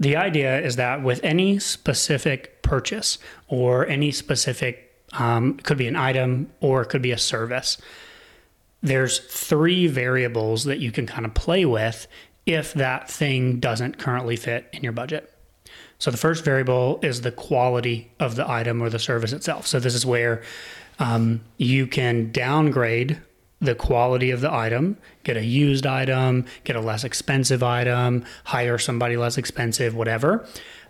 The 0.00 0.16
idea 0.16 0.60
is 0.60 0.76
that 0.76 1.02
with 1.02 1.20
any 1.22 1.58
specific 1.58 2.62
purchase 2.62 3.18
or 3.48 3.86
any 3.86 4.10
specific, 4.10 4.92
um, 5.12 5.58
could 5.58 5.78
be 5.78 5.86
an 5.86 5.96
item 5.96 6.50
or 6.60 6.82
it 6.82 6.88
could 6.88 7.02
be 7.02 7.12
a 7.12 7.18
service. 7.18 7.78
There's 8.82 9.20
three 9.20 9.86
variables 9.86 10.64
that 10.64 10.78
you 10.78 10.90
can 10.90 11.06
kind 11.06 11.24
of 11.24 11.34
play 11.34 11.64
with 11.64 12.06
if 12.46 12.74
that 12.74 13.10
thing 13.10 13.60
doesn't 13.60 13.98
currently 13.98 14.36
fit 14.36 14.68
in 14.72 14.82
your 14.82 14.92
budget. 14.92 15.30
So 15.98 16.10
the 16.10 16.16
first 16.16 16.44
variable 16.44 16.98
is 17.02 17.22
the 17.22 17.30
quality 17.30 18.10
of 18.20 18.34
the 18.34 18.48
item 18.50 18.82
or 18.82 18.90
the 18.90 18.98
service 18.98 19.32
itself. 19.32 19.66
So 19.66 19.80
this 19.80 19.94
is 19.94 20.04
where 20.04 20.42
um, 20.98 21.40
you 21.56 21.86
can 21.86 22.30
downgrade 22.32 23.20
the 23.60 23.74
quality 23.74 24.30
of 24.30 24.40
the 24.40 24.52
item, 24.52 24.96
get 25.22 25.36
a 25.36 25.44
used 25.44 25.86
item, 25.86 26.44
get 26.64 26.76
a 26.76 26.80
less 26.80 27.04
expensive 27.04 27.62
item, 27.62 28.24
hire 28.44 28.78
somebody 28.78 29.16
less 29.16 29.38
expensive, 29.38 29.94
whatever. 29.94 30.46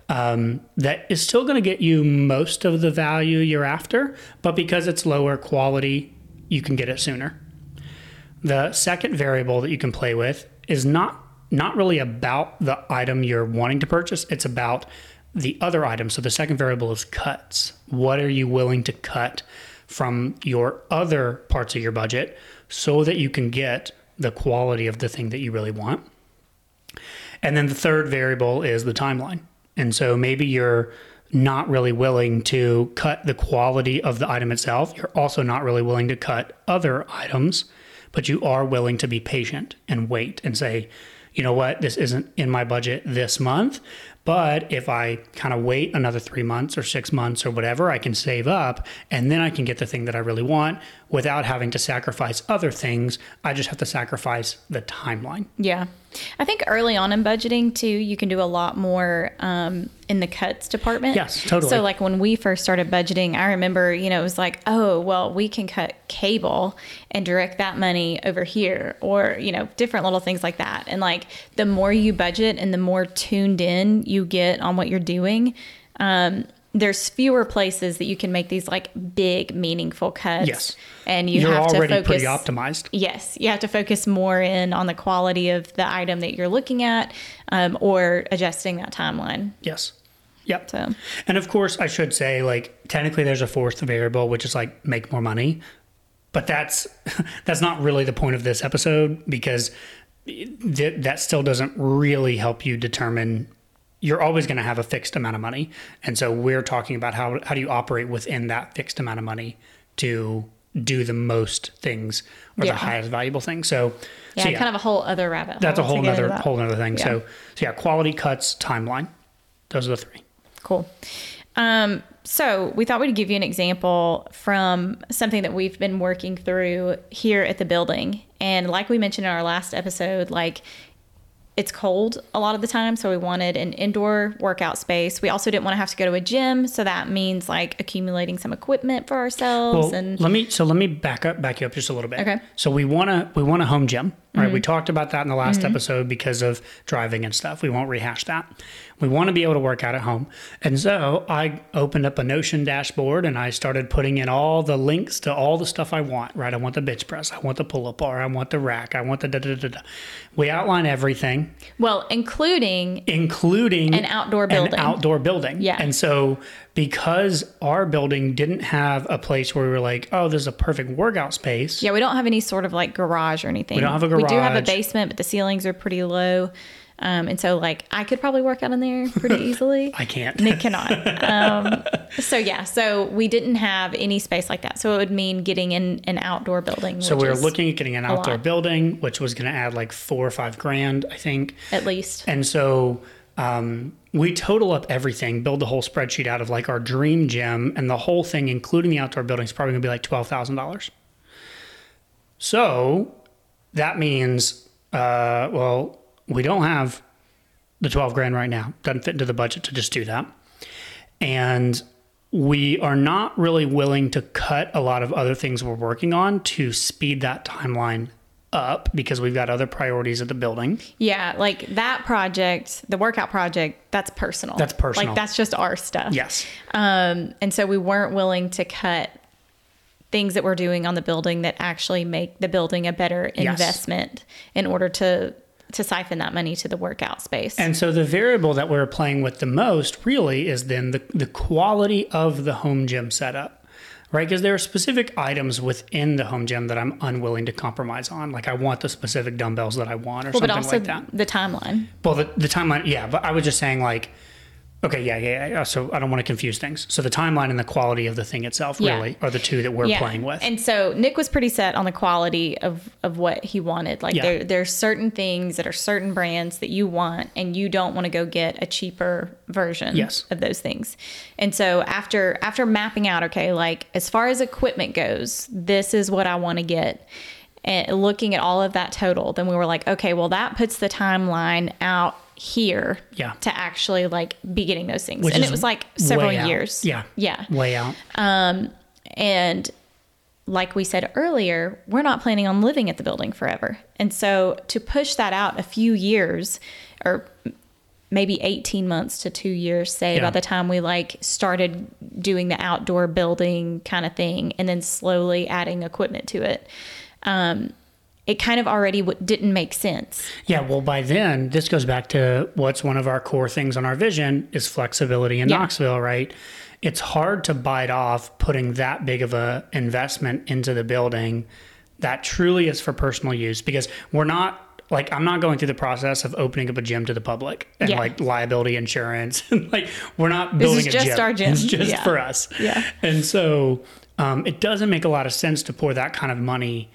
Um, 0.09 0.61
that 0.77 1.07
is 1.09 1.23
still 1.23 1.45
going 1.45 1.55
to 1.55 1.61
get 1.63 1.81
you 1.81 2.05
most 2.05 2.65
of 2.65 2.81
the 2.81 2.91
value 2.91 3.39
you're 3.39 3.65
after, 3.65 4.17
but 4.43 4.55
because 4.55 4.87
it's 4.87 5.07
lower 5.07 5.37
quality, 5.37 6.15
you 6.49 6.61
can 6.61 6.77
get 6.77 6.89
it 6.89 7.01
sooner. 7.01 7.41
The 8.43 8.73
second 8.73 9.17
variable 9.17 9.63
that 9.63 9.71
you 9.71 9.79
can 9.79 9.93
play 9.93 10.15
with 10.15 10.47
is 10.69 10.85
not 10.85 11.21
not 11.51 11.77
really 11.77 11.99
about 11.99 12.59
the 12.59 12.85
item 12.91 13.23
you're 13.23 13.45
wanting 13.45 13.79
to 13.79 13.87
purchase, 13.87 14.27
it's 14.29 14.45
about 14.45 14.87
the 15.35 15.57
other 15.61 15.85
item. 15.85 16.11
So 16.11 16.21
the 16.21 16.31
second 16.31 16.57
variable 16.57 16.91
is 16.91 17.05
cuts. 17.05 17.75
What 17.87 18.19
are 18.19 18.29
you 18.29 18.49
willing 18.49 18.83
to 18.85 18.93
cut 18.93 19.43
from 19.87 20.35
your 20.45 20.83
other 20.91 21.45
parts 21.49 21.75
of 21.75 21.83
your 21.83 21.93
budget 21.93 22.39
so 22.69 23.05
that 23.05 23.17
you 23.17 23.31
can 23.31 23.51
get 23.51 23.93
the 24.19 24.31
quality 24.31 24.87
of 24.87 24.99
the 24.99 25.09
thing 25.09 25.31
that 25.31 25.39
you 25.39 25.53
really 25.53 25.71
want? 25.71 26.07
And 27.43 27.57
then 27.57 27.67
the 27.67 27.75
third 27.75 28.09
variable 28.09 28.63
is 28.63 28.85
the 28.85 28.95
timeline. 28.95 29.41
And 29.77 29.95
so 29.95 30.17
maybe 30.17 30.47
you're 30.47 30.93
not 31.33 31.69
really 31.69 31.93
willing 31.93 32.43
to 32.43 32.93
cut 32.95 33.27
the 33.27 33.35
quality 33.35 34.03
of 34.03 34.19
the 34.19 34.31
item 34.31 34.53
itself. 34.53 34.97
You're 34.97 35.11
also 35.15 35.43
not 35.43 35.65
really 35.65 35.83
willing 35.83 36.09
to 36.09 36.17
cut 36.17 36.57
other 36.69 37.05
items, 37.11 37.65
but 38.13 38.29
you 38.29 38.41
are 38.43 38.65
willing 38.65 38.97
to 38.99 39.09
be 39.09 39.21
patient 39.21 39.75
and 39.89 40.09
wait 40.09 40.41
and 40.45 40.57
say, 40.57 40.89
you 41.35 41.43
know 41.43 41.53
what, 41.53 41.81
this 41.81 41.97
isn't 41.97 42.33
in 42.37 42.49
my 42.49 42.63
budget 42.63 43.03
this 43.05 43.41
month, 43.41 43.81
But 44.25 44.73
if 44.73 44.89
I 44.89 45.17
kind 45.35 45.53
of 45.53 45.63
wait 45.63 45.95
another 45.95 46.19
three 46.19 46.43
months 46.43 46.79
or 46.79 46.83
six 46.83 47.13
months 47.13 47.45
or 47.45 47.51
whatever, 47.51 47.91
I 47.91 47.99
can 47.99 48.15
save 48.15 48.47
up 48.47 48.87
and 49.11 49.31
then 49.31 49.41
I 49.41 49.51
can 49.51 49.67
get 49.67 49.79
the 49.79 49.87
thing 49.87 50.07
that 50.07 50.15
I 50.15 50.19
really 50.19 50.43
want 50.43 50.79
without 51.11 51.45
having 51.45 51.71
to 51.71 51.79
sacrifice 51.79 52.43
other 52.49 52.71
things. 52.71 53.19
I 53.45 53.53
just 53.53 53.69
have 53.69 53.79
to 53.79 53.87
sacrifice 53.87 54.57
the 54.71 54.81
timeline. 54.83 55.47
Yeah. 55.59 55.87
I 56.39 56.45
think 56.45 56.63
early 56.67 56.97
on 56.97 57.13
in 57.13 57.25
budgeting 57.25 57.75
too, 57.75 57.87
you 57.87 58.17
can 58.17 58.29
do 58.29 58.41
a 58.41 58.43
lot 58.43 58.77
more 58.77 59.33
um, 59.41 59.91
in 60.09 60.21
the 60.21 60.27
cuts 60.27 60.69
department. 60.69 61.17
Yes, 61.17 61.43
totally. 61.43 61.71
So 61.71 61.83
like 61.83 62.01
when 62.01 62.19
we 62.19 62.37
first 62.37 62.63
started 62.63 62.91
budgeting, 62.91 63.35
I 63.35 63.47
remember 63.47 63.93
you 63.93 64.11
know 64.11 64.21
it 64.21 64.23
was 64.23 64.39
like, 64.39 64.61
oh 64.67 65.01
well, 65.01 65.33
we 65.33 65.49
can 65.49 65.67
cut 65.67 65.95
cable 66.09 66.77
and 67.11 67.25
direct 67.25 67.59
that 67.59 67.79
money 67.79 68.23
over 68.25 68.45
here, 68.45 68.97
or 69.01 69.37
you 69.41 69.51
know 69.51 69.69
different 69.77 70.05
little 70.05 70.21
things 70.21 70.43
like 70.43 70.59
that. 70.59 70.85
And 70.87 71.01
like 71.01 71.27
the 71.57 71.67
more 71.67 71.93
you 71.93 72.13
budget 72.13 72.59
and 72.59 72.73
the 72.73 72.79
more 72.79 73.07
tuned 73.07 73.61
in 73.61 74.03
you 74.05 74.14
get 74.23 74.61
on 74.61 74.77
what 74.77 74.89
you're 74.89 75.01
doing. 75.01 75.55
Um, 75.99 76.45
there's 76.75 77.09
fewer 77.09 77.45
places 77.45 77.99
that 77.99 78.07
you 78.07 78.17
can 78.17 78.33
make 78.33 78.49
these 78.49 78.67
like 78.67 78.91
big 79.15 79.55
meaningful 79.55 80.11
cuts. 80.11 80.49
Yes. 80.49 80.77
And 81.07 81.31
you 81.31 81.41
You're 81.41 81.53
have 81.53 81.69
to 81.69 81.77
already 81.77 81.95
focus 81.95 82.07
pretty 82.09 82.25
optimized. 82.25 82.89
Yes, 82.91 83.39
you 83.41 83.49
have 83.49 83.61
to 83.61 83.69
focus 83.69 84.07
more 84.07 84.43
in 84.43 84.73
on 84.73 84.87
the 84.87 84.95
quality 84.95 85.51
of 85.51 85.73
the 85.75 85.89
item 85.89 86.21
that 86.21 86.35
you're 86.35 86.49
looking 86.49 86.83
at, 86.83 87.13
um, 87.53 87.79
or 87.81 88.25
adjusting 88.33 88.77
that 88.77 88.93
timeline. 88.93 89.53
Yes. 89.63 89.93
Yep. 90.47 90.71
So 90.71 90.95
And 91.27 91.39
of 91.39 91.49
course, 91.49 91.79
I 91.79 91.87
should 91.87 92.13
say, 92.13 92.43
like, 92.43 92.89
technically, 92.89 93.25
there's 93.25 93.41
a 93.41 93.47
fourth 93.47 93.81
variable, 93.81 94.29
which 94.29 94.45
is 94.45 94.55
like 94.55 94.85
make 94.85 95.13
more 95.13 95.23
money, 95.23 95.61
but 96.33 96.47
that's 96.47 96.87
that's 97.45 97.61
not 97.61 97.81
really 97.81 98.05
the 98.05 98.13
point 98.13 98.35
of 98.35 98.43
this 98.43 98.65
episode 98.65 99.23
because 99.29 99.71
th- 100.27 101.03
that 101.03 101.21
still 101.21 101.43
doesn't 101.43 101.73
really 101.77 102.37
help 102.37 102.67
you 102.67 102.77
determine. 102.77 103.49
You're 104.05 104.21
always 104.21 104.47
going 104.47 104.59
to 104.59 104.63
have 104.63 104.79
a 104.79 104.83
fixed 104.83 105.17
amount 105.17 105.35
of 105.35 105.41
money, 105.41 105.71
and 106.03 106.19
so 106.19 106.31
we're 106.31 106.63
talking 106.63 106.95
about 106.95 107.15
how 107.15 107.41
how 107.43 107.55
do 107.55 107.61
you 107.61 107.71
operate 107.71 108.09
within 108.09 108.49
that 108.49 108.75
fixed 108.75 109.01
amount 109.01 109.19
of 109.19 109.25
money 109.25 109.57
to 109.97 110.45
do 110.83 111.05
the 111.05 111.13
most 111.15 111.71
things 111.81 112.23
or 112.59 112.67
Yeah. 112.67 112.73
the 112.73 112.79
highest 112.79 113.09
valuable 113.11 113.41
things. 113.41 113.69
So, 113.69 113.93
yeah, 114.35 114.45
so 114.45 114.53
kind 114.55 114.69
of 114.69 114.75
a 114.75 114.79
whole 114.79 115.03
other 115.05 115.31
rabbit. 115.31 115.61
that's 115.61 115.79
a 115.79 115.83
whole 115.85 116.07
other 116.07 116.33
whole 116.33 116.61
other 116.61 116.77
thing. 116.77 116.99
Yeah. 116.99 117.05
So, 117.05 117.21
so 117.55 117.67
yeah, 117.67 117.73
quality 117.73 118.13
cuts, 118.13 118.57
timeline. 118.57 119.07
Those 119.71 119.87
are 119.87 119.93
the 119.93 119.97
three. 119.97 120.23
Cool. 120.63 120.89
Um, 121.57 122.03
so 122.25 122.73
we 122.75 122.85
thought 122.85 123.01
we'd 123.01 123.15
give 123.15 123.31
you 123.31 123.37
an 123.37 123.43
example 123.43 124.27
from 124.33 124.99
something 125.11 125.43
that 125.43 125.53
we've 125.53 125.79
been 125.79 125.99
working 125.99 126.37
through 126.37 126.97
here 127.11 127.43
at 127.43 127.59
the 127.59 127.65
building. 127.65 128.23
And 128.41 128.69
like 128.69 128.89
we 128.89 128.99
mentioned 128.99 129.27
in 129.27 129.33
our 129.33 129.43
last 129.43 129.73
episode, 129.75 130.31
like 130.31 130.63
it's 131.57 131.71
cold 131.71 132.19
a 132.35 132.41
lot 132.41 132.55
of 132.55 132.61
the 132.61 132.67
time, 132.67 132.97
so 132.97 133.11
we 133.11 133.17
wanted 133.17 133.57
an 133.57 133.73
indoor 133.75 134.35
workout 134.41 134.77
space. 134.77 135.23
We 135.23 135.29
also 135.29 135.51
didn't 135.51 135.65
want 135.65 135.75
to 135.75 135.79
have 135.79 135.91
to 135.91 135.97
go 135.97 136.05
to 136.05 136.13
a 136.15 136.21
gym, 136.21 136.67
so 136.67 136.83
that 136.83 137.09
means 137.09 137.49
like 137.49 137.79
accumulating 137.81 138.39
some 138.39 138.53
equipment 138.53 139.07
for 139.07 139.17
ourselves 139.17 139.93
Well, 139.93 139.95
and 139.95 140.21
let 140.21 140.33
me 140.33 140.51
so 140.51 140.65
let 140.65 140.77
me 140.77 140.87
back 140.87 141.25
up 141.25 141.41
back 141.41 141.61
you 141.61 141.67
up 141.67 141.73
just 141.75 141.91
a 141.91 141.93
little 141.93 142.11
bit. 142.11 142.21
Okay. 142.21 142.41
So 142.57 142.71
we 142.71 142.85
want 142.85 143.11
to 143.11 143.31
we 143.35 143.43
want 143.43 143.63
a 143.63 143.67
home 143.67 143.87
gym, 143.87 144.13
right? 144.35 144.45
Mm-hmm. 144.45 144.55
We 144.55 144.61
talked 144.61 144.89
about 144.89 145.11
that 145.11 145.23
in 145.23 145.29
the 145.29 145.37
last 145.37 145.65
episode 145.65 146.09
because 146.09 146.43
of 146.43 146.61
driving 146.87 147.25
and 147.25 147.35
stuff. 147.35 147.63
We 147.63 147.71
won't 147.71 147.89
rehash 147.89 148.25
that. 148.25 148.63
We 149.01 149.09
want 149.09 149.29
to 149.29 149.33
be 149.33 149.43
able 149.43 149.55
to 149.55 149.61
work 149.61 149.83
out 149.83 149.95
at 149.95 150.03
home, 150.03 150.29
and 150.63 150.79
so 150.79 151.25
I 151.29 151.63
opened 151.75 152.07
up 152.07 152.19
a 152.19 152.25
Notion 152.25 152.65
dashboard 152.65 153.25
and 153.25 153.37
I 153.37 153.51
started 153.51 153.91
putting 153.91 154.19
in 154.19 154.29
all 154.29 154.63
the 154.63 154.77
links 154.77 155.21
to 155.21 155.35
all 155.35 155.59
the 155.59 155.67
stuff 155.67 155.93
I 155.93 156.01
want. 156.01 156.35
Right? 156.37 156.55
I 156.55 156.57
want 156.57 156.75
the 156.75 156.83
bench 156.83 157.07
press. 157.07 157.33
I 157.33 157.39
want 157.41 157.59
the 157.59 157.65
pull 157.65 157.87
up 157.87 157.99
bar. 157.99 158.23
I 158.23 158.27
want 158.27 158.51
the 158.51 158.59
rack. 158.59 158.95
I 158.95 159.01
want 159.01 159.21
the 159.21 159.29
da 159.29 159.41
da 159.41 159.55
da 159.57 159.69
da. 159.69 159.81
We 160.37 160.51
outline 160.51 160.87
everything 160.87 161.55
well, 161.79 162.07
including 162.09 163.03
including 163.07 163.95
An 163.95 164.05
outdoor 164.05 164.47
building. 164.47 164.75
An 164.75 164.81
outdoor 164.81 165.19
building. 165.19 165.61
Yeah. 165.61 165.77
And 165.79 165.95
so 165.95 166.39
because 166.75 167.45
our 167.63 167.87
building 167.87 168.35
didn't 168.35 168.61
have 168.61 169.07
a 169.09 169.19
place 169.19 169.55
where 169.55 169.65
we 169.65 169.71
were 169.71 169.81
like, 169.81 170.09
oh, 170.13 170.29
this 170.29 170.43
is 170.43 170.47
a 170.47 170.53
perfect 170.53 170.91
workout 170.91 171.33
space. 171.33 171.83
Yeah, 171.83 171.93
we 171.93 172.01
don't 172.01 172.17
have 172.17 172.27
any 172.27 172.41
sort 172.41 172.65
of 172.65 172.73
like 172.73 172.95
garage 172.95 173.45
or 173.45 173.49
anything. 173.49 173.77
We 173.77 173.83
don't 173.83 173.93
have 173.93 174.03
a 174.03 174.09
garage. 174.09 174.23
We 174.23 174.29
do 174.29 174.37
have 174.37 174.57
a 174.57 174.63
basement, 174.63 175.11
but 175.11 175.17
the 175.17 175.25
ceilings 175.25 175.67
are 175.67 175.73
pretty 175.73 176.03
low. 176.03 176.51
Um, 176.99 177.27
and 177.27 177.41
so 177.41 177.59
like 177.59 177.85
I 177.91 178.05
could 178.05 178.21
probably 178.21 178.41
work 178.41 178.63
out 178.63 178.71
in 178.73 178.81
there 178.81 179.09
pretty 179.09 179.37
easily. 179.45 179.93
I 179.97 180.05
can't. 180.05 180.39
Nick 180.41 180.61
cannot. 180.61 181.25
Um, 181.25 181.83
so 182.19 182.37
yeah, 182.37 182.65
so 182.65 183.05
we 183.07 183.29
didn't 183.29 183.57
have 183.57 183.95
any 183.95 184.19
space 184.19 184.49
like 184.49 184.63
that. 184.63 184.79
So 184.79 184.95
it 184.95 184.99
would 184.99 185.11
mean 185.11 185.43
getting 185.43 185.73
in 185.73 186.01
an 186.05 186.19
outdoor 186.19 186.61
building. 186.61 187.01
So 187.01 187.17
we 187.17 187.29
were 187.29 187.35
looking 187.35 187.69
at 187.69 187.77
getting 187.77 187.97
an 187.97 188.05
outdoor 188.05 188.35
lot. 188.35 188.43
building, 188.45 189.01
which 189.01 189.21
was 189.21 189.35
going 189.35 189.51
to 189.51 189.57
add 189.57 189.75
like 189.75 189.93
four 189.93 190.27
or 190.27 190.31
five 190.31 190.57
grand, 190.59 191.05
I 191.11 191.17
think. 191.17 191.55
at 191.73 191.85
least. 191.85 192.25
And 192.29 192.47
so 192.47 193.03
um, 193.37 193.97
we 194.13 194.33
total 194.33 194.73
up 194.73 194.87
everything, 194.89 195.43
build 195.43 195.61
the 195.61 195.67
whole 195.67 195.83
spreadsheet 195.83 196.27
out 196.27 196.41
of 196.41 196.51
like 196.51 196.69
our 196.69 196.79
dream 196.79 197.29
gym, 197.29 197.73
and 197.77 197.91
the 197.91 197.97
whole 197.97 198.23
thing, 198.23 198.49
including 198.49 198.91
the 198.91 198.99
outdoor 198.99 199.25
building, 199.25 199.45
is 199.45 199.53
probably 199.53 199.73
going 199.73 199.83
to 199.83 199.87
be 199.87 199.91
like 199.91 200.03
twelve 200.03 200.29
thousand 200.29 200.57
dollars. 200.57 200.91
So 202.39 203.15
that 203.73 203.99
means, 203.99 204.69
uh, 204.93 205.49
well, 205.53 205.99
we 206.29 206.43
don't 206.43 206.63
have 206.63 207.03
the 207.81 207.89
twelve 207.89 208.15
grand 208.15 208.35
right 208.35 208.51
now. 208.51 208.73
Doesn't 208.83 209.05
fit 209.05 209.15
into 209.15 209.25
the 209.25 209.35
budget 209.35 209.65
to 209.65 209.75
just 209.75 209.93
do 209.93 210.05
that, 210.05 210.27
and 211.21 211.83
we 212.31 212.79
are 212.81 212.97
not 212.97 213.37
really 213.39 213.67
willing 213.67 214.11
to 214.11 214.23
cut 214.23 214.71
a 214.75 214.81
lot 214.81 215.03
of 215.03 215.13
other 215.13 215.35
things 215.35 215.63
we're 215.63 215.75
working 215.75 216.13
on 216.13 216.41
to 216.41 216.73
speed 216.73 217.21
that 217.21 217.45
timeline 217.45 218.09
up 218.55 218.89
because 218.95 219.21
we've 219.21 219.35
got 219.35 219.51
other 219.51 219.67
priorities 219.67 220.23
at 220.23 220.29
the 220.29 220.35
building. 220.35 220.81
Yeah, 220.99 221.35
like 221.37 221.67
that 221.75 222.05
project, 222.07 222.85
the 222.89 222.97
workout 222.97 223.31
project, 223.31 223.91
that's 223.91 224.11
personal. 224.11 224.57
That's 224.57 224.73
personal. 224.73 225.09
Like 225.09 225.17
that's 225.17 225.37
just 225.37 225.55
our 225.55 225.77
stuff. 225.77 226.15
Yes. 226.15 226.47
Um, 226.73 227.35
and 227.41 227.53
so 227.53 227.67
we 227.67 227.77
weren't 227.77 228.15
willing 228.15 228.51
to 228.51 228.65
cut 228.65 229.11
things 230.11 230.35
that 230.35 230.45
we're 230.45 230.55
doing 230.55 230.87
on 230.87 230.95
the 230.95 231.03
building 231.03 231.43
that 231.43 231.57
actually 231.59 232.05
make 232.05 232.39
the 232.39 232.49
building 232.49 232.87
a 232.87 232.93
better 232.93 233.33
Yes. 233.35 233.47
investment 233.61 234.25
in 234.55 234.65
order 234.67 234.89
to 234.89 235.35
to 235.73 235.83
siphon 235.83 236.19
that 236.19 236.33
money 236.33 236.55
to 236.55 236.69
the 236.69 236.77
workout 236.77 237.21
space. 237.21 237.59
And 237.59 237.77
so 237.77 237.91
the 237.91 238.05
variable 238.05 238.55
that 238.55 238.69
we're 238.69 238.87
playing 238.87 239.23
with 239.23 239.41
the 239.41 239.47
most 239.47 239.99
really 240.07 240.47
is 240.49 240.69
then 240.69 240.93
the, 240.93 241.03
the 241.13 241.27
quality 241.27 242.09
of 242.11 242.45
the 242.45 242.55
home 242.55 242.87
gym 242.87 243.11
setup, 243.11 243.64
right? 244.15 244.29
Because 244.29 244.43
there 244.43 244.55
are 244.55 244.59
specific 244.59 245.13
items 245.19 245.61
within 245.61 246.17
the 246.17 246.25
home 246.25 246.47
gym 246.47 246.69
that 246.69 246.79
I'm 246.79 246.97
unwilling 247.01 247.47
to 247.47 247.53
compromise 247.53 248.11
on. 248.11 248.31
Like 248.31 248.47
I 248.47 248.55
want 248.55 248.81
the 248.81 248.89
specific 248.89 249.37
dumbbells 249.37 249.75
that 249.75 249.89
I 249.89 249.97
want 249.97 250.29
or 250.29 250.31
well, 250.31 250.41
but 250.41 250.51
something 250.51 250.57
also 250.57 250.77
like 250.77 250.85
that. 250.85 251.05
the 251.13 251.27
timeline. 251.27 251.89
Well, 252.05 252.15
the, 252.15 252.31
the 252.37 252.49
timeline, 252.49 252.87
yeah, 252.87 253.09
but 253.09 253.25
I 253.25 253.33
was 253.33 253.45
just 253.45 253.59
saying 253.59 253.83
like, 253.83 254.11
okay, 254.85 255.03
yeah, 255.03 255.17
yeah, 255.17 255.47
yeah. 255.47 255.63
So 255.63 255.91
I 255.93 255.99
don't 255.99 256.11
want 256.11 256.21
to 256.21 256.25
confuse 256.25 256.59
things. 256.59 256.87
So 256.89 257.03
the 257.03 257.11
timeline 257.11 257.51
and 257.51 257.59
the 257.59 257.65
quality 257.65 258.07
of 258.07 258.17
the 258.17 258.25
thing 258.25 258.45
itself 258.45 258.81
Yeah. 258.81 258.95
really 258.97 259.17
are 259.23 259.31
the 259.31 259.39
two 259.39 259.63
that 259.63 259.73
we're 259.73 259.87
playing 259.99 260.23
with. 260.23 260.43
And 260.43 260.61
so 260.61 260.93
Nick 260.97 261.17
was 261.17 261.29
pretty 261.29 261.49
set 261.49 261.75
on 261.75 261.85
the 261.85 261.93
quality 261.93 262.59
of, 262.59 262.89
of 263.03 263.19
what 263.19 263.45
he 263.45 263.61
wanted. 263.61 264.03
Like 264.03 264.15
Yeah. 264.15 264.23
there 264.23 264.45
there's 264.45 264.73
certain 264.73 265.11
things 265.11 265.57
that 265.57 265.67
are 265.67 265.73
certain 265.73 266.13
brands 266.15 266.59
that 266.59 266.71
you 266.71 266.87
want 266.87 267.31
and 267.35 267.57
you 267.57 267.69
don't 267.69 267.95
want 267.95 268.05
to 268.05 268.11
go 268.11 268.27
get 268.27 268.63
a 268.63 268.67
cheaper 268.67 269.31
version 269.49 269.97
Yes. 269.97 270.25
of 270.31 270.41
those 270.41 270.61
things. 270.61 270.97
And 271.39 271.55
so 271.55 271.83
after 271.83 272.39
after 272.43 272.67
mapping 272.67 273.09
out, 273.09 273.23
okay, 273.25 273.53
like 273.53 273.87
as 273.95 274.11
far 274.11 274.29
as 274.29 274.41
equipment 274.41 274.95
goes, 274.95 275.49
this 275.51 275.95
is 275.95 276.11
what 276.11 276.27
I 276.27 276.37
want 276.37 276.59
to 276.59 276.65
get. 276.65 277.09
And 277.65 278.03
looking 278.03 278.35
at 278.35 278.43
all 278.43 278.61
of 278.61 278.75
that 278.75 278.93
total, 278.93 279.33
then 279.33 279.47
we 279.47 279.57
were 279.57 279.65
like, 279.65 279.89
okay, 279.89 280.13
well 280.13 280.29
that 280.29 280.57
puts 280.57 280.79
the 280.79 280.89
timeline 280.89 281.73
out 281.81 282.15
here 282.35 282.99
Yeah. 283.15 283.33
to 283.43 283.57
actually 283.57 284.07
like 284.07 284.37
be 284.55 284.65
getting 284.65 284.87
those 284.87 285.05
things. 285.05 285.25
Which 285.25 285.35
and 285.35 285.45
it 285.45 285.51
was 285.51 285.63
like 285.63 285.87
several 285.97 286.33
years. 286.33 286.85
Yeah. 286.85 287.05
Yeah. 287.17 287.45
Way 287.51 287.77
out. 287.77 287.95
Um, 288.17 288.71
and 289.17 289.71
like 290.47 290.75
we 290.75 290.85
said 290.85 291.11
earlier, 291.15 291.79
we're 291.87 292.03
not 292.03 292.21
planning 292.21 292.47
on 292.47 292.61
living 292.61 292.91
at 292.91 292.97
the 292.97 293.03
building 293.03 293.33
forever. 293.33 293.79
And 293.97 294.13
so 294.13 294.59
to 294.69 294.81
push 294.81 295.15
that 295.15 295.33
out 295.33 295.59
a 295.59 295.63
few 295.63 295.93
years 295.95 296.61
or 297.05 297.27
maybe 298.11 298.41
18 298.43 298.87
months 298.87 299.19
to 299.23 299.31
2 299.31 299.49
years 299.49 299.93
say 299.93 300.17
Yeah. 300.17 300.23
by 300.23 300.31
the 300.31 300.41
time 300.41 300.69
we 300.69 300.81
like 300.81 301.17
started 301.21 301.87
doing 302.21 302.49
the 302.49 302.61
outdoor 302.61 303.07
building 303.07 303.81
kind 303.85 304.05
of 304.07 304.15
thing 304.15 304.53
and 304.59 304.69
then 304.69 304.83
slowly 304.83 305.49
adding 305.49 305.83
equipment 305.83 306.29
to 306.29 306.43
it. 306.43 306.67
Um 307.23 307.73
it 308.27 308.37
kind 308.39 308.59
of 308.59 308.67
already 308.67 309.01
w- 309.01 309.19
didn't 309.25 309.53
make 309.53 309.75
sense. 309.75 310.27
Yeah, 310.47 310.61
well, 310.63 310.81
by 310.81 311.03
then, 311.03 311.51
this 311.51 311.69
goes 311.69 311.85
back 311.85 312.09
to 312.09 312.49
what's 312.55 312.83
one 312.83 312.97
of 312.97 313.07
our 313.07 313.21
core 313.21 313.49
things 313.49 313.77
on 313.77 313.85
our 313.85 313.95
vision 313.95 314.49
is 314.53 314.67
flexibility 314.67 315.41
in 315.41 315.49
Yeah. 315.49 315.59
Knoxville, 315.59 316.01
right? 316.01 316.33
It's 316.81 317.01
hard 317.01 317.45
to 317.45 317.55
bite 317.55 317.91
off 317.91 318.37
putting 318.39 318.75
that 318.75 319.05
big 319.07 319.23
of 319.23 319.35
a 319.35 319.65
investment 319.73 320.49
into 320.51 320.75
the 320.75 320.85
building 320.85 321.45
that 322.01 322.23
truly 322.25 322.69
is 322.69 322.81
for 322.81 322.93
personal 322.93 323.33
use 323.35 323.63
because 323.63 323.89
we're 324.13 324.25
not 324.25 324.61
like 324.91 325.11
I'm 325.13 325.25
not 325.25 325.41
going 325.41 325.59
through 325.59 325.69
the 325.69 325.75
process 325.75 326.25
of 326.27 326.35
opening 326.37 326.69
up 326.69 326.77
a 326.77 326.83
gym 326.83 327.07
to 327.07 327.15
the 327.15 327.21
public 327.21 327.69
and 327.81 327.89
Yeah. 327.89 327.99
like 327.99 328.21
liability 328.21 328.77
insurance. 328.77 329.43
And 329.51 329.73
like 329.73 329.89
we're 330.19 330.29
not 330.29 330.59
building 330.59 330.87
a 330.87 330.91
just 330.91 331.07
gym. 331.07 331.21
our 331.21 331.33
gym. 331.33 331.53
It's 331.53 331.65
just 331.65 331.91
Yeah. 331.91 332.05
for 332.05 332.19
us. 332.19 332.49
Yeah. 332.61 332.83
And 333.01 333.25
so 333.25 333.83
um, 334.19 334.47
it 334.47 334.61
doesn't 334.61 334.91
make 334.91 335.05
a 335.05 335.09
lot 335.09 335.25
of 335.25 335.33
sense 335.33 335.63
to 335.65 335.73
pour 335.73 335.95
that 335.95 336.13
kind 336.13 336.31
of 336.31 336.37
money 336.39 336.91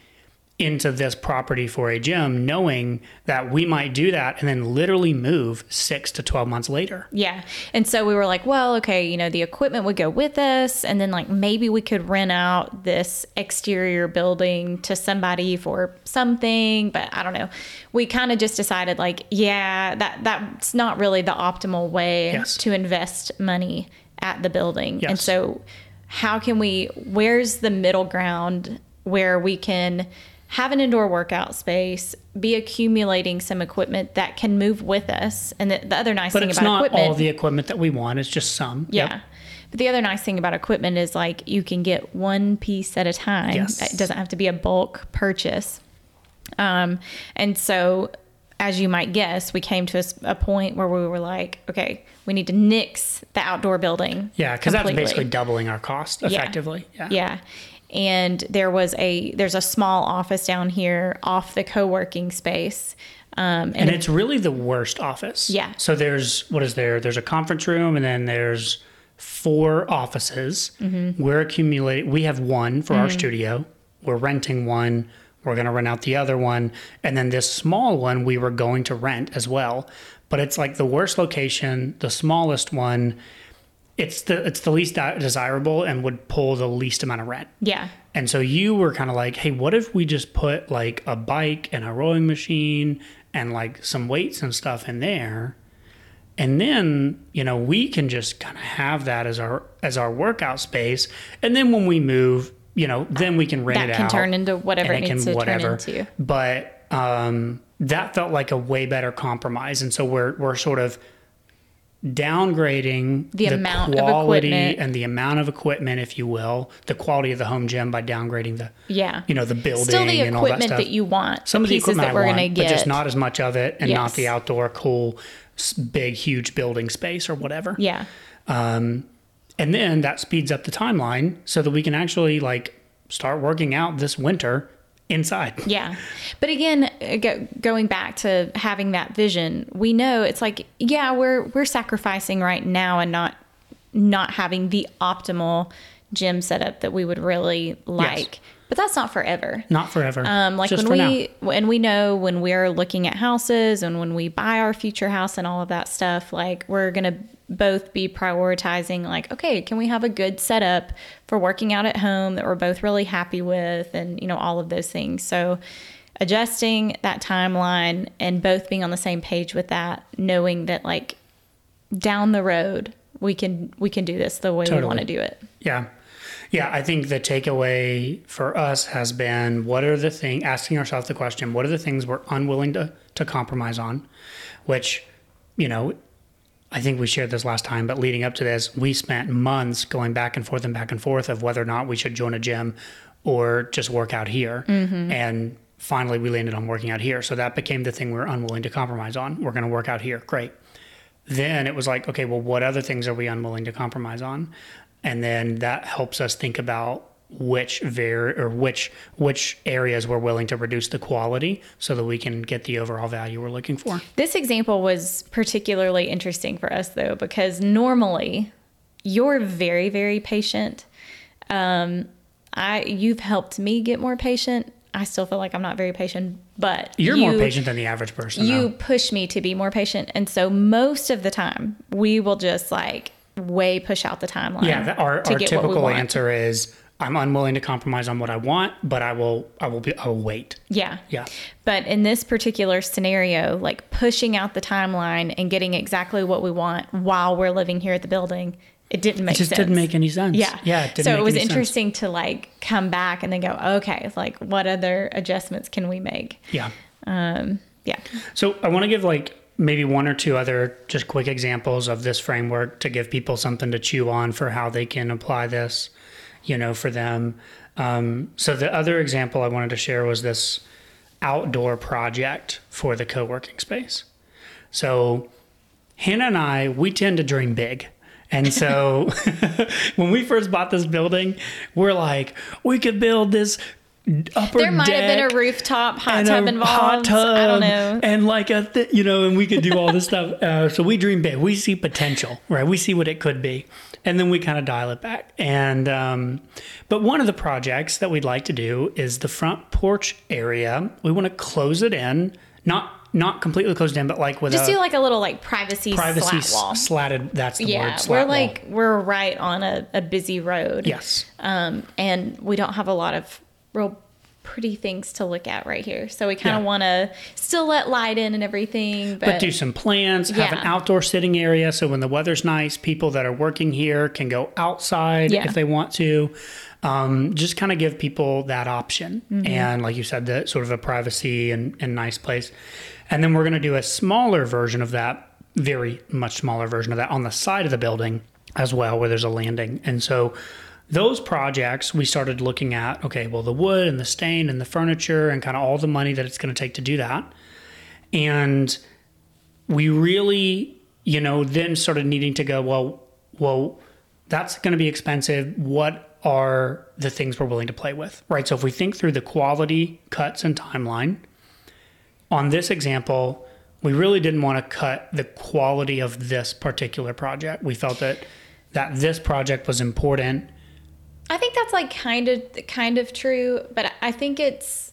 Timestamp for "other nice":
35.96-36.34, 39.90-40.24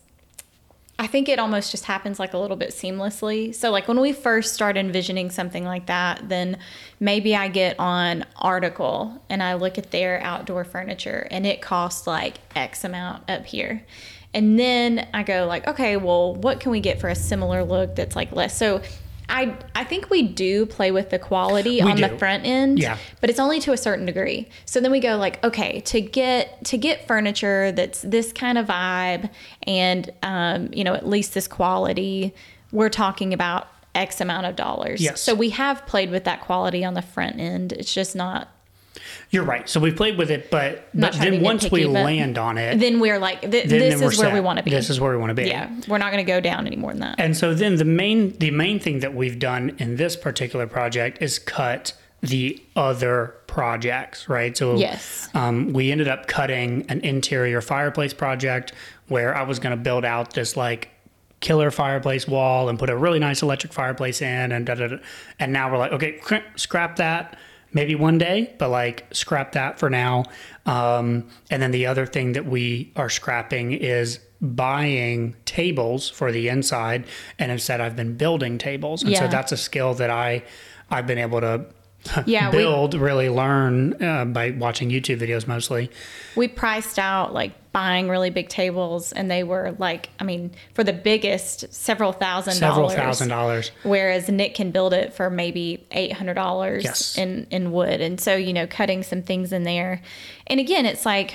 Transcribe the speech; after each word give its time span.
I 0.99 1.07
think 1.07 1.29
it 1.29 1.38
almost 1.38 1.70
just 1.70 1.85
happens 1.85 2.18
like 2.18 2.33
a 2.33 2.38
little 2.38 2.57
bit 2.57 2.70
seamlessly. 2.70 3.55
So 3.55 3.70
like 3.70 3.87
when 3.87 4.01
we 4.01 4.12
first 4.12 4.55
start 4.55 4.79
envisioning 4.79 5.31
something 5.31 5.64
like 5.64 5.87
that, 5.87 6.29
then 6.29 6.59
maybe 7.01 7.37
I 7.37 7.49
get 7.49 7.79
on 7.79 8.25
article 8.37 9.22
and 9.29 9.42
I 9.42 9.55
look 9.55 9.77
at 9.77 9.90
their 9.90 10.20
outdoor 10.22 10.64
furniture 10.64 11.29
and 11.31 11.46
it 11.46 11.61
costs 11.61 12.07
like 12.07 12.38
X 12.55 12.83
amount 12.83 13.29
up 13.29 13.44
here. 13.44 13.85
And 14.33 14.59
then 14.59 15.07
I 15.12 15.22
go 15.22 15.46
like, 15.46 15.66
okay, 15.66 15.99
well, 15.99 16.35
what 16.35 16.61
can 16.61 16.70
we 16.70 16.81
get 16.81 16.99
for 16.99 17.09
a 17.09 17.14
similar 17.14 17.62
look 17.62 17.94
that's 17.94 18.16
like 18.16 18.33
less? 18.33 18.57
So 18.57 18.81
I 19.29 19.57
I 19.75 19.85
think 19.85 20.09
we 20.11 20.23
do 20.23 20.67
play 20.67 20.91
with 20.91 21.11
the 21.11 21.19
quality 21.19 21.83
We 21.83 21.91
on 21.91 21.97
do. 21.97 22.09
the 22.09 22.17
front 22.19 22.45
end 22.47 22.79
Yeah. 22.79 22.97
but 23.21 23.29
it's 23.31 23.41
only 23.41 23.59
to 23.61 23.73
a 23.73 23.77
certain 23.77 24.07
degree. 24.07 24.49
So 24.65 24.81
then 24.81 24.91
we 24.93 25.01
go 25.01 25.17
like, 25.17 25.43
okay, 25.45 25.81
to 25.83 26.01
get 26.01 26.65
to 26.67 26.79
get 26.79 27.07
furniture 27.07 27.73
that's 27.73 28.03
this 28.03 28.33
kind 28.33 28.57
of 28.59 28.67
vibe 28.67 29.31
and 29.65 30.11
um, 30.23 30.71
you 30.73 30.85
know 30.85 30.95
at 30.95 31.07
least 31.09 31.35
this 31.35 31.49
quality, 31.49 32.35
we're 32.73 32.89
talking 32.89 33.33
about 33.35 33.69
X 33.95 34.21
amount 34.21 34.47
of 34.47 34.57
dollars. 34.57 35.01
Yes. 35.01 35.21
So 35.23 35.35
we 35.35 35.51
have 35.51 35.87
played 35.87 36.11
with 36.11 36.25
that 36.25 36.41
quality 36.43 36.85
on 36.85 36.95
the 36.95 37.03
front 37.03 37.41
end. 37.41 37.73
It's 37.73 37.93
just 37.95 38.15
not. 38.15 38.49
You're 39.31 39.45
right. 39.45 39.69
So 39.69 39.81
we 39.81 39.91
played 39.93 40.17
with 40.19 40.31
it, 40.31 40.51
but 40.51 40.89
but 40.95 41.13
then 41.15 41.43
once 41.43 41.71
we 41.71 41.85
land 41.87 42.39
on 42.39 42.59
it, 42.59 42.79
Then 42.79 43.01
we're 43.01 43.19
like, 43.19 43.41
th- 43.41 43.51
then, 43.53 43.69
this 43.69 43.99
then 44.01 44.09
is 44.09 44.19
where 44.19 44.33
we 44.33 44.41
want 44.41 44.59
to 44.59 44.63
be. 44.65 44.71
This 44.71 44.91
is 44.91 45.01
where 45.01 45.11
we 45.13 45.19
want 45.19 45.31
to 45.31 45.35
be. 45.35 45.49
yeah, 45.49 45.71
we're 45.89 45.99
not 45.99 46.13
going 46.13 46.25
to 46.25 46.31
go 46.31 46.41
down 46.41 46.67
any 46.67 46.77
more 46.77 46.93
than 46.93 47.01
that. 47.01 47.17
And 47.19 47.37
so 47.37 47.55
then 47.55 47.77
the 47.77 47.85
main 47.85 48.37
the 48.39 48.51
main 48.51 48.79
thing 48.81 49.01
that 49.01 49.15
we've 49.15 49.39
done 49.39 49.75
in 49.79 49.97
this 49.97 50.17
particular 50.17 50.67
project 50.67 51.21
is 51.21 51.39
cut 51.39 51.93
the 52.21 52.63
other 52.75 53.35
projects, 53.47 54.29
right? 54.29 54.57
So 54.57 54.77
Yes. 54.77 55.29
um, 55.35 55.73
we 55.73 55.93
ended 55.93 56.09
up 56.09 56.27
cutting 56.27 56.85
an 56.89 57.01
interior 57.01 57.61
fireplace 57.61 58.15
project 58.15 58.73
where 59.09 59.37
I 59.37 59.43
was 59.43 59.59
going 59.59 59.77
to 59.77 59.83
build 59.83 60.05
out 60.05 60.33
this 60.35 60.57
like 60.57 60.89
killer 61.41 61.71
fireplace 61.71 62.27
wall 62.27 62.69
and 62.69 62.79
put 62.79 62.89
a 62.91 62.97
really 62.97 63.19
nice 63.19 63.43
electric 63.43 63.73
fireplace 63.73 64.23
in 64.23 64.51
and 64.53 64.65
da, 64.67 64.75
da, 64.75 64.89
da. 64.89 64.97
and 65.39 65.53
now 65.53 65.71
we're 65.71 65.77
like 65.79 65.93
okay 65.93 66.13
cr- 66.13 66.37
scrap 66.57 66.97
that 66.97 67.39
maybe 67.72 67.94
one 67.94 68.18
day 68.18 68.55
but 68.59 68.68
like 68.70 69.07
scrap 69.12 69.52
that 69.52 69.79
for 69.79 69.90
now. 69.90 70.24
Um, 70.64 71.29
and 71.50 71.62
then 71.62 71.70
the 71.70 71.87
other 71.87 72.07
thing 72.07 72.33
that 72.33 72.46
we 72.46 72.92
are 72.96 73.09
scrapping 73.11 73.72
is 73.72 74.18
buying 74.40 75.35
tables 75.44 76.09
for 76.11 76.33
the 76.33 76.48
inside. 76.48 77.05
And 77.38 77.50
instead 77.52 77.81
i've 77.81 77.96
been 77.96 78.16
building 78.16 78.59
tables. 78.59 79.02
And 79.02 79.16
so 79.16 79.29
that's 79.29 79.52
a 79.52 79.57
skill 79.57 79.94
that 79.94 80.11
i 80.11 80.42
i've 80.90 81.07
been 81.07 81.18
able 81.18 81.40
to 81.40 81.66
Yeah, 82.26 82.50
we- 82.50 82.59
build 82.59 82.94
really 82.94 83.29
learn 83.29 84.00
uh, 84.02 84.24
by 84.26 84.50
watching 84.52 84.90
youtube 84.90 85.18
videos 85.20 85.46
mostly. 85.46 85.90
We 86.37 86.48
priced 86.48 86.98
out 86.98 87.35
like 87.35 87.52
buying 87.77 88.09
really 88.09 88.31
big 88.31 88.49
tables 88.49 89.12
and 89.12 89.31
they 89.31 89.43
were 89.43 89.77
like 89.79 90.09
i 90.19 90.25
mean 90.25 90.51
for 90.73 90.83
the 90.83 90.95
biggest 90.95 91.71
several 91.75 92.11
thousand 92.11 92.55
several 92.55 92.89
dollars. 92.89 92.95
thousand 92.95 93.29
dollars. 93.29 93.71
Whereas 93.83 94.31
nick 94.31 94.55
can 94.55 94.71
build 94.71 94.95
it 94.95 95.12
for 95.12 95.29
maybe 95.29 95.87
$800 95.91 96.83
Yes. 96.83 97.19
in 97.19 97.47
in 97.51 97.73
wood. 97.73 98.01
And 98.01 98.19
so 98.19 98.35
you 98.35 98.55
know 98.55 98.67
cutting 98.67 99.03
some 99.03 99.21
things 99.21 99.53
in 99.53 99.65
there. 99.65 100.01
And 100.47 100.59
again 100.59 100.87
it's 100.87 101.05
like 101.05 101.35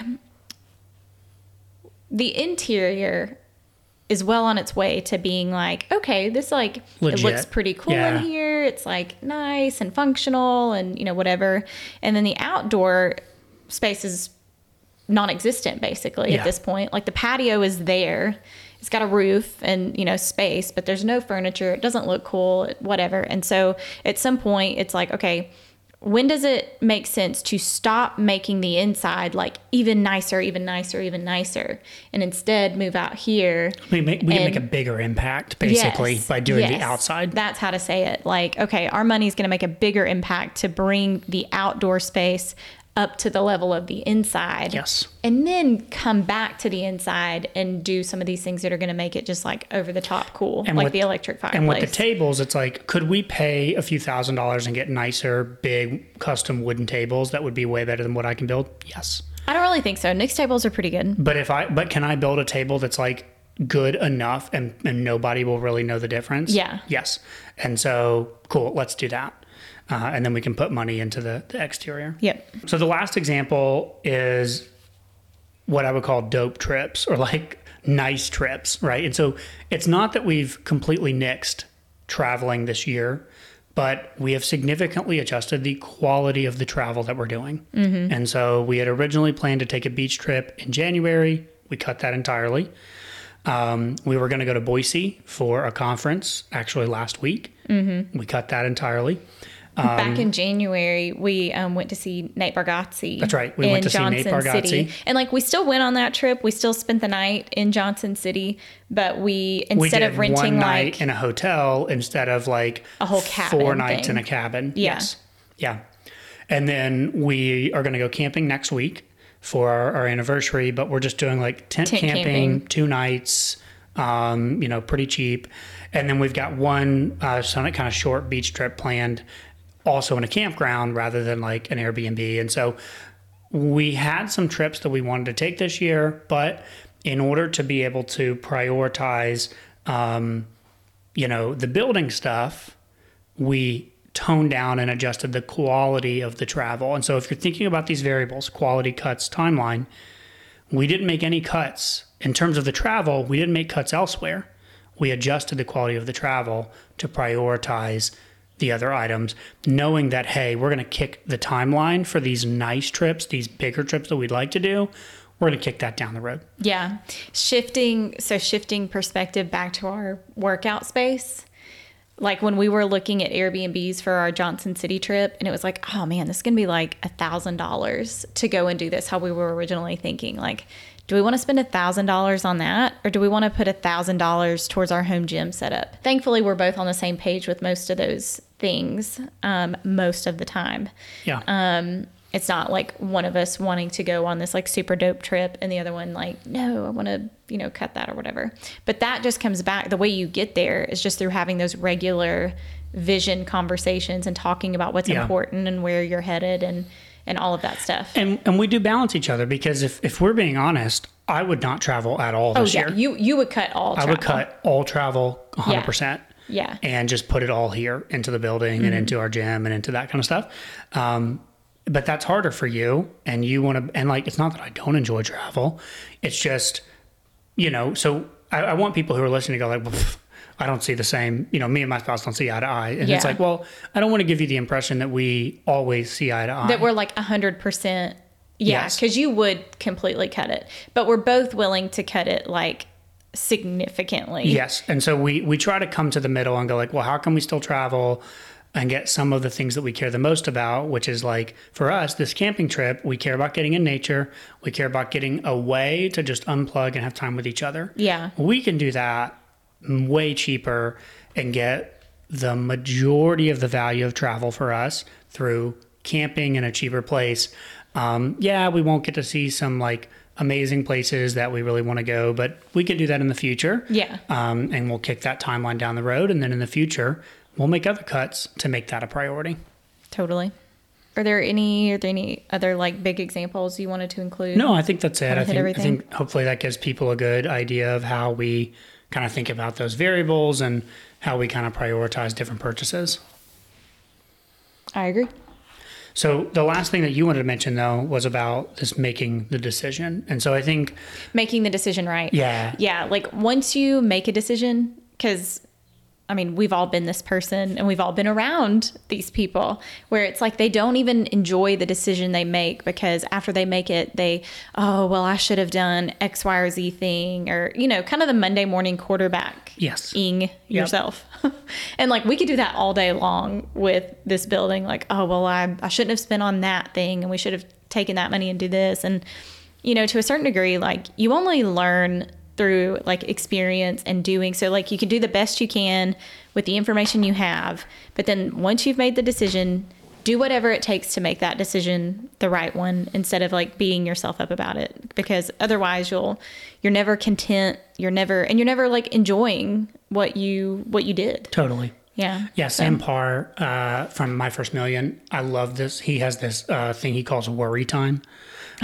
the 2.09 2.35
interior 2.35 3.37
is 4.09 4.23
well 4.23 4.43
on 4.43 4.57
its 4.57 4.75
way 4.75 4.99
to 5.01 5.19
being 5.19 5.51
like 5.51 5.85
okay 5.91 6.27
this 6.29 6.51
like 6.51 6.77
it 6.77 7.21
looks 7.23 7.45
pretty 7.45 7.75
cool 7.75 7.93
Yeah. 7.93 8.17
in 8.17 8.23
here. 8.23 8.63
It's 8.63 8.85
like 8.85 9.21
nice 9.21 9.79
and 9.79 9.93
functional 9.93 10.73
and 10.73 10.97
you 10.97 11.05
know 11.05 11.13
whatever. 11.13 11.63
And 12.01 12.15
then 12.15 12.23
the 12.23 12.35
outdoor 12.39 13.17
space 13.67 14.03
is 14.03 14.31
non-existent 15.07 15.81
basically 15.81 16.31
Yeah. 16.31 16.39
at 16.39 16.43
this 16.43 16.59
point. 16.59 16.93
Like 16.93 17.05
the 17.05 17.11
patio 17.11 17.61
is 17.61 17.83
there. 17.85 18.37
It's 18.79 18.89
got 18.89 19.01
a 19.01 19.07
roof 19.07 19.57
and 19.61 19.97
you 19.97 20.05
know 20.05 20.17
space 20.17 20.71
but 20.71 20.85
there's 20.85 21.03
no 21.03 21.21
furniture. 21.21 21.73
It 21.73 21.81
doesn't 21.81 22.07
look 22.07 22.23
cool 22.23 22.71
whatever. 22.79 23.21
And 23.21 23.43
so 23.45 23.75
at 24.05 24.17
some 24.17 24.37
point 24.37 24.79
it's 24.79 24.93
like 24.93 25.11
okay 25.11 25.51
when 26.03 26.25
does 26.25 26.43
it 26.43 26.81
make 26.81 27.05
sense 27.05 27.43
to 27.43 27.59
stop 27.59 28.17
making 28.17 28.61
the 28.61 28.75
inside 28.75 29.35
like 29.35 29.57
even 29.71 30.01
nicer 30.01 30.41
even 30.41 30.65
nicer 30.65 30.99
even 30.99 31.23
nicer 31.23 31.79
and 32.11 32.23
instead 32.23 32.75
move 32.75 32.95
out 32.95 33.13
here 33.13 33.71
we, 33.91 34.01
make, 34.01 34.23
we 34.23 34.33
can 34.33 34.45
make 34.45 34.55
a 34.55 34.59
bigger 34.59 34.99
impact 34.99 35.59
basically 35.59 36.13
Yes, 36.13 36.27
by 36.27 36.39
doing 36.39 36.67
the 36.67 36.81
outside? 36.81 37.33
That's 37.33 37.59
how 37.59 37.69
to 37.69 37.77
say 37.77 38.07
it. 38.07 38.25
Like, 38.25 38.57
okay, 38.57 38.87
our 38.87 39.03
money 39.03 39.27
is 39.27 39.35
going 39.35 39.43
to 39.43 39.49
make 39.49 39.61
a 39.61 39.67
bigger 39.67 40.03
impact 40.03 40.57
to 40.61 40.69
bring 40.69 41.21
the 41.29 41.45
outdoor 41.51 41.99
space 41.99 42.55
up 42.97 43.15
to 43.17 43.29
the 43.29 43.41
level 43.41 43.73
of 43.73 43.87
the 43.87 43.99
inside. 43.99 44.73
Yes. 44.73 45.07
And 45.23 45.47
then 45.47 45.87
come 45.89 46.23
back 46.23 46.59
to 46.59 46.69
the 46.69 46.83
inside 46.83 47.49
and 47.55 47.83
do 47.83 48.03
some 48.03 48.19
of 48.19 48.27
these 48.27 48.43
things 48.43 48.63
that 48.63 48.73
are 48.73 48.77
going 48.77 48.89
to 48.89 48.93
make 48.93 49.15
it 49.15 49.25
just 49.25 49.45
like 49.45 49.65
over 49.73 49.93
the 49.93 50.01
top 50.01 50.33
cool, 50.33 50.65
And 50.67 50.75
like 50.77 50.85
with- 50.85 50.93
the 50.93 50.99
electric 50.99 51.39
fireplace. 51.39 51.57
And 51.59 51.67
with 51.69 51.79
the 51.79 51.87
tables, 51.87 52.39
it's 52.41 52.53
like, 52.53 52.87
could 52.87 53.07
we 53.07 53.23
pay 53.23 53.75
a 53.75 53.81
few 53.81 53.99
thousand 53.99 54.35
dollars 54.35 54.65
and 54.65 54.75
get 54.75 54.89
nicer, 54.89 55.43
big, 55.43 56.19
custom 56.19 56.63
wooden 56.63 56.85
tables 56.85 57.31
that 57.31 57.43
would 57.43 57.53
be 57.53 57.65
way 57.65 57.85
better 57.85 58.03
than 58.03 58.13
what 58.13 58.25
I 58.25 58.33
can 58.33 58.45
build? 58.45 58.69
Yes. 58.85 59.23
I 59.47 59.53
don't 59.53 59.63
really 59.63 59.81
think 59.81 59.97
so. 59.97 60.11
Nick's 60.11 60.35
tables 60.35 60.65
are 60.65 60.69
pretty 60.69 60.89
good. 60.89 61.15
But 61.23 61.37
if 61.37 61.49
I, 61.49 61.67
but 61.69 61.89
can 61.89 62.03
I 62.03 62.15
build 62.15 62.39
a 62.39 62.45
table 62.45 62.77
that's 62.77 62.99
like 62.99 63.25
good 63.67 63.95
enough 63.95 64.49
and, 64.53 64.73
and 64.85 65.03
nobody 65.03 65.43
will 65.45 65.59
really 65.59 65.83
know 65.83 65.97
the 65.97 66.07
difference? 66.09 66.51
Yeah. 66.53 66.79
Yes. 66.87 67.19
And 67.57 67.79
so, 67.79 68.33
cool, 68.49 68.73
let's 68.73 68.95
do 68.95 69.07
that. 69.09 69.33
Uh, 69.91 70.11
and 70.13 70.25
then 70.25 70.33
we 70.33 70.39
can 70.39 70.55
put 70.55 70.71
money 70.71 71.01
into 71.01 71.19
the, 71.19 71.43
the 71.49 71.61
exterior. 71.61 72.15
Yep. 72.21 72.55
So 72.65 72.77
the 72.77 72.85
last 72.85 73.17
example 73.17 73.99
is 74.05 74.67
what 75.65 75.85
I 75.85 75.91
would 75.91 76.03
call 76.03 76.21
dope 76.21 76.57
trips 76.57 77.05
or 77.05 77.17
like 77.17 77.59
nice 77.85 78.29
trips, 78.29 78.81
right? 78.81 79.03
And 79.03 79.15
so 79.15 79.35
it's 79.69 79.87
not 79.87 80.13
that 80.13 80.23
we've 80.23 80.63
completely 80.63 81.13
nixed 81.13 81.65
traveling 82.07 82.65
this 82.65 82.87
year, 82.87 83.27
but 83.75 84.13
we 84.17 84.33
have 84.33 84.43
significantly 84.43 85.19
adjusted 85.19 85.63
the 85.63 85.75
quality 85.75 86.45
of 86.45 86.57
the 86.57 86.65
travel 86.65 87.03
that 87.03 87.17
we're 87.17 87.25
doing. 87.25 87.65
And 88.11 88.29
so 88.29 88.63
we 88.63 88.77
had 88.77 88.87
originally 88.87 89.33
planned 89.33 89.59
to 89.59 89.65
take 89.65 89.85
a 89.85 89.89
beach 89.89 90.19
trip 90.19 90.53
in 90.57 90.71
January. 90.71 91.47
We 91.69 91.77
cut 91.77 91.99
that 91.99 92.13
entirely. 92.13 92.69
Um, 93.45 93.95
we 94.05 94.17
were 94.17 94.27
going 94.27 94.39
to 94.39 94.45
go 94.45 94.53
to 94.53 94.61
Boise 94.61 95.19
for 95.25 95.65
a 95.65 95.71
conference 95.71 96.43
actually 96.51 96.85
last 96.85 97.21
week. 97.21 97.55
Mm-hmm. 97.69 98.17
We 98.17 98.25
cut 98.25 98.49
that 98.49 98.65
entirely. 98.65 99.19
Back 99.83 100.19
in 100.19 100.31
January, 100.31 101.11
we 101.11 101.51
um, 101.53 101.75
went 101.75 101.89
to 101.89 101.95
see 101.95 102.31
Nate 102.35 102.55
Bargatze. 102.55 103.19
That's 103.19 103.33
right. 103.33 103.57
We 103.57 103.67
went 103.67 103.83
to 103.83 103.89
see 103.89 104.09
Nate 104.09 104.25
Bargatze. 104.25 104.51
City. 104.51 104.91
And 105.05 105.15
like 105.15 105.31
we 105.31 105.41
still 105.41 105.65
went 105.65 105.83
on 105.83 105.93
that 105.95 106.13
trip. 106.13 106.43
We 106.43 106.51
still 106.51 106.73
spent 106.73 107.01
the 107.01 107.07
night 107.07 107.49
in 107.55 107.71
Johnson 107.71 108.15
City, 108.15 108.57
but 108.89 109.17
we 109.17 109.21
we 109.21 109.65
instead 109.69 109.99
did 109.99 110.11
of 110.11 110.17
renting 110.17 110.53
one 110.55 110.59
night 110.59 110.85
like 110.93 111.01
in 111.01 111.09
a 111.09 111.15
hotel 111.15 111.85
instead 111.87 112.29
of 112.29 112.47
like 112.47 112.83
A 112.99 113.05
whole 113.05 113.21
cabin 113.21 113.59
four 113.59 113.75
nights 113.75 114.07
thing. 114.07 114.17
in 114.17 114.21
a 114.21 114.25
cabin. 114.25 114.73
Yeah. 114.75 114.93
Yes. 114.93 115.15
Yeah. 115.57 115.79
And 116.49 116.67
then 116.67 117.11
we 117.13 117.71
are 117.73 117.81
going 117.83 117.93
to 117.93 117.99
go 117.99 118.09
camping 118.09 118.47
next 118.47 118.71
week 118.71 119.05
for 119.39 119.69
our, 119.69 119.93
our 119.93 120.07
anniversary, 120.07 120.71
but 120.71 120.89
we're 120.89 120.99
just 120.99 121.17
doing 121.17 121.39
like 121.39 121.69
tent, 121.69 121.87
Tent 121.87 122.01
camping, 122.01 122.23
camping. 122.23 122.67
two 122.67 122.87
nights, 122.87 123.57
um, 123.95 124.61
you 124.61 124.67
know, 124.67 124.81
pretty 124.81 125.05
cheap. 125.07 125.47
And 125.93 126.09
then 126.09 126.19
we've 126.19 126.33
got 126.33 126.55
one 126.55 127.17
uh, 127.21 127.41
kind 127.41 127.87
of 127.87 127.93
short 127.93 128.29
beach 128.29 128.53
trip 128.53 128.77
planned 128.77 129.23
also 129.85 130.17
in 130.17 130.23
a 130.23 130.27
campground 130.27 130.95
rather 130.95 131.23
than 131.23 131.41
like 131.41 131.71
an 131.71 131.77
Airbnb. 131.77 132.39
And 132.39 132.51
so 132.51 132.75
we 133.51 133.95
had 133.95 134.27
some 134.27 134.47
trips 134.47 134.79
that 134.79 134.89
we 134.89 135.01
wanted 135.01 135.25
to 135.25 135.33
take 135.33 135.57
this 135.57 135.81
year, 135.81 136.23
but 136.27 136.63
in 137.03 137.19
order 137.19 137.49
to 137.49 137.63
be 137.63 137.83
able 137.83 138.03
to 138.03 138.35
prioritize, 138.37 139.53
um, 139.85 140.47
you 141.15 141.27
know, 141.27 141.53
the 141.53 141.67
building 141.67 142.09
stuff, 142.09 142.77
we 143.37 143.91
toned 144.13 144.51
down 144.51 144.79
and 144.79 144.91
adjusted 144.91 145.33
the 145.33 145.41
quality 145.41 146.21
of 146.21 146.35
the 146.35 146.45
travel. 146.45 146.95
And 146.95 147.03
so 147.03 147.17
if 147.17 147.29
you're 147.29 147.39
thinking 147.39 147.65
about 147.65 147.87
these 147.87 148.01
variables, 148.01 148.49
quality 148.49 148.91
cuts, 148.91 149.27
timeline, 149.29 149.85
we 150.71 150.87
didn't 150.87 151.07
make 151.07 151.23
any 151.23 151.41
cuts 151.41 152.05
in 152.19 152.33
terms 152.33 152.57
of 152.57 152.65
the 152.65 152.71
travel. 152.71 153.23
We 153.23 153.37
didn't 153.37 153.53
make 153.53 153.69
cuts 153.69 153.93
elsewhere. 153.93 154.47
We 154.99 155.11
adjusted 155.11 155.57
the 155.57 155.65
quality 155.65 155.95
of 155.95 156.05
the 156.05 156.13
travel 156.13 156.71
to 156.97 157.07
prioritize 157.07 158.11
the 158.61 158.71
other 158.71 158.93
items, 158.93 159.35
knowing 159.65 160.09
that, 160.09 160.25
hey, 160.25 160.55
we're 160.55 160.69
going 160.69 160.77
to 160.79 160.85
kick 160.85 161.21
the 161.25 161.37
timeline 161.37 162.07
for 162.07 162.21
these 162.21 162.45
nice 162.45 162.89
trips, 162.89 163.25
these 163.25 163.49
bigger 163.49 163.83
trips 163.83 164.07
that 164.07 164.15
we'd 164.15 164.31
like 164.31 164.51
to 164.51 164.59
do. 164.59 164.87
We're 165.39 165.49
going 165.49 165.59
to 165.59 165.63
kick 165.65 165.79
that 165.79 165.97
down 165.97 166.13
the 166.13 166.21
road. 166.21 166.39
Yeah. 166.59 166.99
Shifting, 167.33 168.15
so 168.19 168.37
shifting 168.37 168.87
perspective 168.87 169.51
back 169.51 169.73
to 169.73 169.87
our 169.87 170.19
workout 170.35 170.85
space. 170.85 171.45
Like 172.17 172.43
when 172.43 172.55
we 172.55 172.69
were 172.69 172.85
looking 172.85 173.23
at 173.23 173.31
Airbnbs 173.31 174.03
for 174.03 174.13
our 174.13 174.31
Johnson 174.31 174.75
City 174.75 174.99
trip, 174.99 175.35
and 175.39 175.47
it 175.47 175.51
was 175.51 175.63
like, 175.63 175.83
oh 175.95 176.05
man, 176.05 176.27
this 176.27 176.37
is 176.37 176.43
going 176.43 176.53
to 176.53 176.61
be 176.61 176.67
like 176.67 176.97
a 177.01 177.09
thousand 177.09 177.57
dollars 177.57 178.23
to 178.35 178.47
go 178.47 178.67
and 178.67 178.77
do 178.77 178.91
this. 178.91 179.07
How 179.07 179.17
we 179.17 179.31
were 179.31 179.55
originally 179.55 179.95
thinking, 179.95 180.37
like, 180.37 180.67
do 181.07 181.15
we 181.15 181.21
want 181.23 181.33
to 181.33 181.39
spend 181.39 181.59
a 181.59 181.63
thousand 181.63 182.05
dollars 182.05 182.45
on 182.45 182.59
that, 182.59 182.93
or 183.03 183.09
do 183.09 183.19
we 183.19 183.27
want 183.27 183.43
to 183.43 183.49
put 183.49 183.67
a 183.67 183.73
thousand 183.73 184.17
dollars 184.17 184.67
towards 184.67 184.91
our 184.91 185.01
home 185.01 185.25
gym 185.25 185.51
setup? 185.51 186.01
Thankfully, 186.03 186.41
we're 186.41 186.53
both 186.53 186.77
on 186.77 186.85
the 186.85 186.93
same 186.93 187.17
page 187.17 187.47
with 187.47 187.63
most 187.63 187.89
of 187.89 187.97
those 187.97 188.39
things, 188.61 189.19
um, 189.43 189.75
most 189.83 190.25
of 190.27 190.37
the 190.37 190.45
time 190.45 190.87
Yeah. 191.25 191.41
um 191.47 192.07
it's 192.33 192.47
not 192.47 192.71
like 192.71 192.93
one 192.97 193.25
of 193.25 193.35
us 193.35 193.59
wanting 193.59 193.89
to 193.89 194.03
go 194.05 194.25
on 194.25 194.37
this 194.37 194.53
like 194.53 194.65
super 194.69 194.95
dope 194.95 195.21
trip 195.21 195.57
and 195.61 195.69
the 195.69 195.79
other 195.79 195.91
one 195.91 196.13
like 196.13 196.45
no 196.45 196.85
i 196.85 196.89
want 196.89 197.05
to 197.07 197.29
you 197.49 197.57
know 197.57 197.69
cut 197.69 197.93
that 197.95 198.07
or 198.07 198.13
whatever 198.13 198.53
but 198.85 199.01
that 199.01 199.21
just 199.21 199.41
comes 199.41 199.61
back 199.61 199.89
the 199.89 199.97
way 199.97 200.07
you 200.07 200.27
get 200.27 200.55
there 200.55 200.85
is 200.85 201.01
just 201.03 201.17
through 201.19 201.27
having 201.27 201.57
those 201.57 201.75
regular 201.75 202.53
vision 202.93 203.43
conversations 203.43 204.25
and 204.27 204.35
talking 204.37 204.75
about 204.75 204.93
what's 204.93 205.09
Yeah. 205.09 205.21
important 205.21 205.67
and 205.67 205.83
where 205.83 206.01
you're 206.03 206.21
headed 206.21 206.63
and 206.63 206.85
and 207.27 207.37
all 207.37 207.53
of 207.53 207.61
that 207.63 207.79
stuff 207.79 208.11
and 208.15 208.39
and 208.45 208.57
we 208.57 208.65
do 208.67 208.79
balance 208.79 209.13
each 209.15 209.29
other 209.29 209.45
because 209.45 209.83
if, 209.83 209.99
if 210.03 210.21
we're 210.21 210.33
being 210.33 210.55
honest, 210.57 211.07
I 211.27 211.43
would 211.43 211.61
not 211.61 211.81
travel 211.81 212.19
at 212.21 212.33
all 212.33 212.53
oh 212.57 212.63
this 212.63 212.73
yeah 212.73 212.87
year. 212.87 212.97
you 212.97 213.15
you 213.17 213.35
would 213.37 213.49
cut 213.49 213.71
all 213.75 213.95
travel. 213.95 214.09
I 214.09 214.11
would 214.13 214.21
cut 214.21 214.59
all 214.63 214.83
travel 214.85 215.39
100%. 215.53 216.01
Yeah. 216.01 216.19
And 216.83 217.09
just 217.09 217.27
put 217.27 217.43
it 217.43 217.49
all 217.49 217.69
here 217.69 218.05
into 218.09 218.31
the 218.31 218.39
building 218.39 218.77
Mm-hmm. 218.79 218.85
and 218.85 218.95
into 218.95 219.19
our 219.19 219.29
gym 219.29 219.65
and 219.65 219.73
into 219.73 219.91
that 219.91 220.09
kind 220.09 220.19
of 220.19 220.25
stuff. 220.25 220.53
Um, 220.93 221.41
but 221.85 222.05
that's 222.05 222.23
harder 222.25 222.51
for 222.51 222.67
you. 222.67 223.09
And 223.25 223.43
you 223.43 223.61
want 223.63 223.87
to, 223.87 223.97
and 223.97 224.07
like, 224.07 224.27
it's 224.27 224.37
not 224.37 224.51
that 224.53 224.61
I 224.61 224.69
don't 224.69 224.95
enjoy 224.95 225.23
travel. 225.23 225.79
It's 226.21 226.39
just, 226.39 226.81
you 227.55 227.69
know, 227.69 227.93
so 227.95 228.29
I, 228.51 228.59
I 228.61 228.73
want 228.73 228.93
people 228.95 229.15
who 229.15 229.23
are 229.23 229.29
listening 229.29 229.57
to 229.59 229.65
go 229.65 229.67
like, 229.67 229.83
well, 229.83 229.91
pff, 229.93 230.17
I 230.59 230.67
don't 230.67 230.83
see 230.83 230.93
the 230.93 231.03
same, 231.03 231.47
you 231.51 231.59
know, 231.59 231.67
me 231.67 231.81
and 231.81 231.89
my 231.89 231.97
spouse 231.97 232.23
don't 232.23 232.33
see 232.35 232.51
eye 232.51 232.59
to 232.59 232.67
eye. 232.67 232.89
And 232.91 233.09
it's 233.09 233.25
like, 233.25 233.39
well, 233.39 233.65
I 233.95 233.99
don't 233.99 234.11
want 234.11 234.21
to 234.21 234.25
give 234.27 234.41
you 234.41 234.47
the 234.47 234.57
impression 234.57 234.99
that 234.99 235.09
we 235.09 235.59
always 235.65 236.11
see 236.11 236.31
eye 236.31 236.45
to 236.45 236.51
eye. 236.53 236.67
that 236.67 236.79
we're 236.79 236.91
like 236.91 237.15
100% 237.15 237.83
yeah 237.83 238.13
Yes. 238.83 238.95
because 238.95 239.17
you 239.17 239.31
would 239.31 239.79
completely 239.79 240.27
cut 240.27 240.51
it 240.51 240.67
but 240.93 241.07
we're 241.07 241.17
both 241.17 241.55
willing 241.55 241.89
to 241.89 242.03
cut 242.03 242.27
it 242.27 242.45
like 242.45 242.85
significantly 243.33 244.43
Yes. 244.45 244.83
And 244.87 245.01
so 245.01 245.15
we 245.15 245.41
we 245.41 245.57
try 245.57 245.79
to 245.79 245.87
come 245.87 246.09
to 246.11 246.19
the 246.19 246.29
middle 246.29 246.57
and 246.57 246.67
go 246.67 246.75
like, 246.75 246.93
well, 246.93 247.03
how 247.03 247.17
can 247.17 247.33
we 247.33 247.41
still 247.41 247.59
travel 247.59 248.21
and 248.73 248.89
get 248.89 249.09
some 249.09 249.33
of 249.33 249.41
the 249.41 249.49
things 249.49 249.75
that 249.75 249.81
we 249.81 249.91
care 249.91 250.09
the 250.09 250.19
most 250.19 250.47
about, 250.47 250.87
which 250.87 251.09
is 251.09 251.23
like 251.23 251.55
for 251.73 251.91
us, 251.91 252.13
this 252.13 252.33
camping 252.33 252.69
trip, 252.69 253.03
we 253.03 253.17
care 253.17 253.33
about 253.33 253.53
getting 253.53 253.73
in 253.73 253.83
nature, 253.83 254.31
we 254.63 254.71
care 254.71 254.85
about 254.85 255.11
getting 255.11 255.45
away 255.45 256.09
to 256.09 256.23
just 256.23 256.45
unplug 256.45 256.93
and 256.95 257.03
have 257.03 257.13
time 257.13 257.35
with 257.35 257.45
each 257.45 257.63
other. 257.63 257.91
Yeah. 257.95 258.31
We 258.37 258.61
can 258.61 258.77
do 258.77 258.91
that 258.91 259.37
way 259.87 260.33
cheaper 260.33 260.97
and 261.35 261.53
get 261.53 262.03
the 262.29 262.55
majority 262.55 263.49
of 263.49 263.59
the 263.59 263.67
value 263.67 264.05
of 264.05 264.13
travel 264.13 264.51
for 264.51 264.71
us 264.71 265.03
through 265.29 265.75
camping 266.03 266.55
in 266.55 266.63
a 266.63 266.71
cheaper 266.71 267.01
place. 267.01 267.53
Um, 267.93 268.37
yeah, 268.39 268.69
we 268.69 268.81
won't 268.81 269.03
get 269.03 269.15
to 269.15 269.23
see 269.23 269.49
some 269.49 269.79
like 269.79 270.09
amazing 270.37 270.83
places 270.85 271.33
that 271.35 271.51
we 271.51 271.61
really 271.61 271.81
want 271.81 271.97
to 271.97 272.03
go, 272.03 272.33
but 272.33 272.57
we 272.73 272.83
could 272.83 272.97
do 272.97 273.07
that 273.07 273.21
in 273.21 273.27
the 273.27 273.35
future. 273.35 273.85
Yeah. 273.89 274.19
Um, 274.29 274.73
and 274.73 274.89
we'll 274.89 274.99
kick 274.99 275.21
that 275.21 275.39
timeline 275.41 275.77
down 275.77 275.95
the 275.95 276.03
road. 276.03 276.31
And 276.31 276.41
then 276.41 276.51
in 276.51 276.59
the 276.59 276.67
future, 276.67 277.23
we'll 277.57 277.67
make 277.67 277.85
other 277.85 278.03
cuts 278.03 278.47
to 278.59 278.69
make 278.69 278.87
that 278.87 279.03
a 279.03 279.07
priority. 279.07 279.57
Totally. 280.09 280.51
Are 281.17 281.23
there 281.23 281.41
any 281.41 281.91
are 281.91 281.97
there 281.97 282.09
any 282.09 282.45
other 282.51 282.75
like 282.75 283.03
big 283.03 283.19
examples 283.19 283.79
you 283.79 283.89
wanted 283.89 284.09
to 284.11 284.21
include? 284.21 284.57
No, 284.57 284.73
I 284.73 284.81
think 284.81 285.01
that's 285.01 285.21
it. 285.21 285.37
I 285.37 285.43
think, 285.43 285.57
I 285.57 285.59
everything. 285.59 285.99
think 285.99 286.13
hopefully 286.13 286.45
that 286.45 286.61
gives 286.61 286.77
people 286.77 287.11
a 287.11 287.17
good 287.17 287.45
idea 287.45 287.93
of 287.95 288.03
how 288.03 288.31
we 288.31 288.73
kind 289.09 289.25
of 289.25 289.31
think 289.31 289.49
about 289.49 289.75
those 289.75 289.95
variables 289.95 290.61
and 290.61 290.83
how 291.19 291.37
we 291.37 291.49
kind 291.49 291.67
of 291.67 291.73
prioritize 291.73 292.33
different 292.33 292.61
purchases. 292.61 293.19
I 294.95 295.07
agree. 295.07 295.27
So 296.13 296.49
the 296.53 296.63
last 296.63 296.91
thing 296.91 297.01
that 297.01 297.11
you 297.11 297.25
wanted 297.25 297.39
to 297.39 297.45
mention 297.45 297.75
though 297.75 298.01
was 298.01 298.25
about 298.25 298.77
this 298.77 298.97
making 298.97 299.47
the 299.49 299.57
decision. 299.57 300.25
And 300.27 300.41
so 300.41 300.53
I 300.53 300.61
think 300.61 300.95
Making 301.33 301.63
the 301.63 301.69
decision 301.69 302.07
right. 302.07 302.33
Yeah. 302.33 302.75
Yeah. 302.77 303.05
Like 303.05 303.31
once 303.33 303.75
you 303.75 304.01
make 304.01 304.27
a 304.27 304.31
decision, 304.31 304.95
because 305.11 305.61
I 306.31 306.33
mean, 306.33 306.55
we've 306.55 306.71
all 306.71 306.87
been 306.87 307.05
this 307.05 307.21
person 307.21 307.77
and 307.77 307.85
we've 307.85 307.99
all 307.99 308.13
been 308.13 308.25
around 308.25 308.93
these 309.09 309.29
people 309.29 309.81
where 310.07 310.23
it's 310.23 310.39
like 310.39 310.55
they 310.55 310.69
don't 310.69 310.95
even 310.95 311.27
enjoy 311.27 311.75
the 311.75 311.85
decision 311.85 312.31
they 312.31 312.45
make 312.45 312.85
because 312.85 313.25
after 313.31 313.51
they 313.51 313.65
make 313.65 313.89
it, 313.89 314.15
they, 314.15 314.43
oh, 314.75 315.07
well, 315.07 315.23
I 315.23 315.35
should 315.35 315.57
have 315.57 315.71
done 315.71 316.13
X, 316.21 316.45
Y, 316.45 316.57
or 316.57 316.69
Z 316.69 316.91
thing, 316.91 317.49
or, 317.49 317.73
you 317.75 317.85
know, 317.85 318.01
kind 318.01 318.21
of 318.21 318.29
the 318.29 318.33
Monday 318.33 318.63
morning 318.63 318.95
quarterback 318.95 319.73
Yes. 319.75 320.15
ing 320.15 320.49
yourself. 320.69 321.25
and 321.97 322.09
like 322.09 322.23
we 322.23 322.37
could 322.37 322.47
do 322.47 322.55
that 322.55 322.75
all 322.75 322.93
day 322.93 323.11
long 323.11 323.67
with 323.73 324.15
this 324.25 324.45
building. 324.45 324.85
Like, 324.85 325.05
oh, 325.09 325.25
well, 325.25 325.45
I, 325.45 325.75
I 325.81 325.89
shouldn't 325.89 326.11
have 326.11 326.19
spent 326.21 326.41
on 326.41 326.61
that 326.61 326.93
thing 326.93 327.23
and 327.25 327.29
we 327.29 327.37
should 327.37 327.51
have 327.51 327.65
taken 327.89 328.15
that 328.15 328.31
money 328.31 328.49
and 328.49 328.57
do 328.57 328.69
this. 328.69 329.03
And, 329.03 329.25
you 329.83 329.95
know, 329.95 330.05
to 330.05 330.17
a 330.17 330.23
certain 330.23 330.45
degree, 330.45 330.77
like 330.77 331.07
you 331.17 331.33
only 331.33 331.65
learn 331.65 332.31
through 332.61 332.99
like 333.07 333.23
experience 333.23 334.03
and 334.05 334.23
doing 334.23 334.53
so 334.53 334.69
like 334.69 334.91
you 334.91 334.97
can 334.99 335.09
do 335.09 335.19
the 335.19 335.27
best 335.27 335.59
you 335.59 335.67
can 335.67 336.15
with 336.53 336.65
the 336.65 336.77
information 336.77 337.23
you 337.23 337.33
have 337.33 337.85
but 338.13 338.27
then 338.27 338.55
once 338.55 338.85
you've 338.85 338.99
made 338.99 339.15
the 339.15 339.21
decision 339.23 339.83
do 340.23 340.37
whatever 340.37 340.69
it 340.69 340.83
takes 340.83 341.15
to 341.15 341.19
make 341.19 341.39
that 341.39 341.57
decision 341.57 342.29
the 342.37 342.51
right 342.51 342.75
one 342.75 343.09
instead 343.15 343.41
of 343.41 343.51
like 343.51 343.79
beating 343.79 344.05
yourself 344.05 344.39
up 344.39 344.51
about 344.51 344.77
it 344.77 345.11
because 345.15 345.49
otherwise 345.59 346.11
you'll 346.11 346.39
you're 346.83 346.91
never 346.91 347.17
content 347.17 347.79
you're 347.97 348.11
never 348.11 348.43
and 348.43 348.59
you're 348.59 348.65
never 348.67 348.87
like 348.87 349.07
enjoying 349.07 349.87
what 350.09 350.37
you 350.37 350.83
what 350.85 351.03
you 351.03 351.15
did 351.15 351.47
totally. 351.51 351.91
yeah 352.13 352.45
Yeah, 352.53 352.67
Sam 352.67 352.99
Parr 352.99 353.51
uh, 353.57 354.05
from 354.05 354.37
My 354.37 354.51
First 354.51 354.75
Million. 354.75 355.19
I 355.31 355.39
love 355.41 355.77
this. 355.77 355.99
He 355.99 356.19
has 356.19 356.37
this 356.37 356.69
uh, 356.69 356.93
thing 356.93 357.15
he 357.15 357.23
calls 357.23 357.49
worry 357.49 357.85
time, 357.85 358.21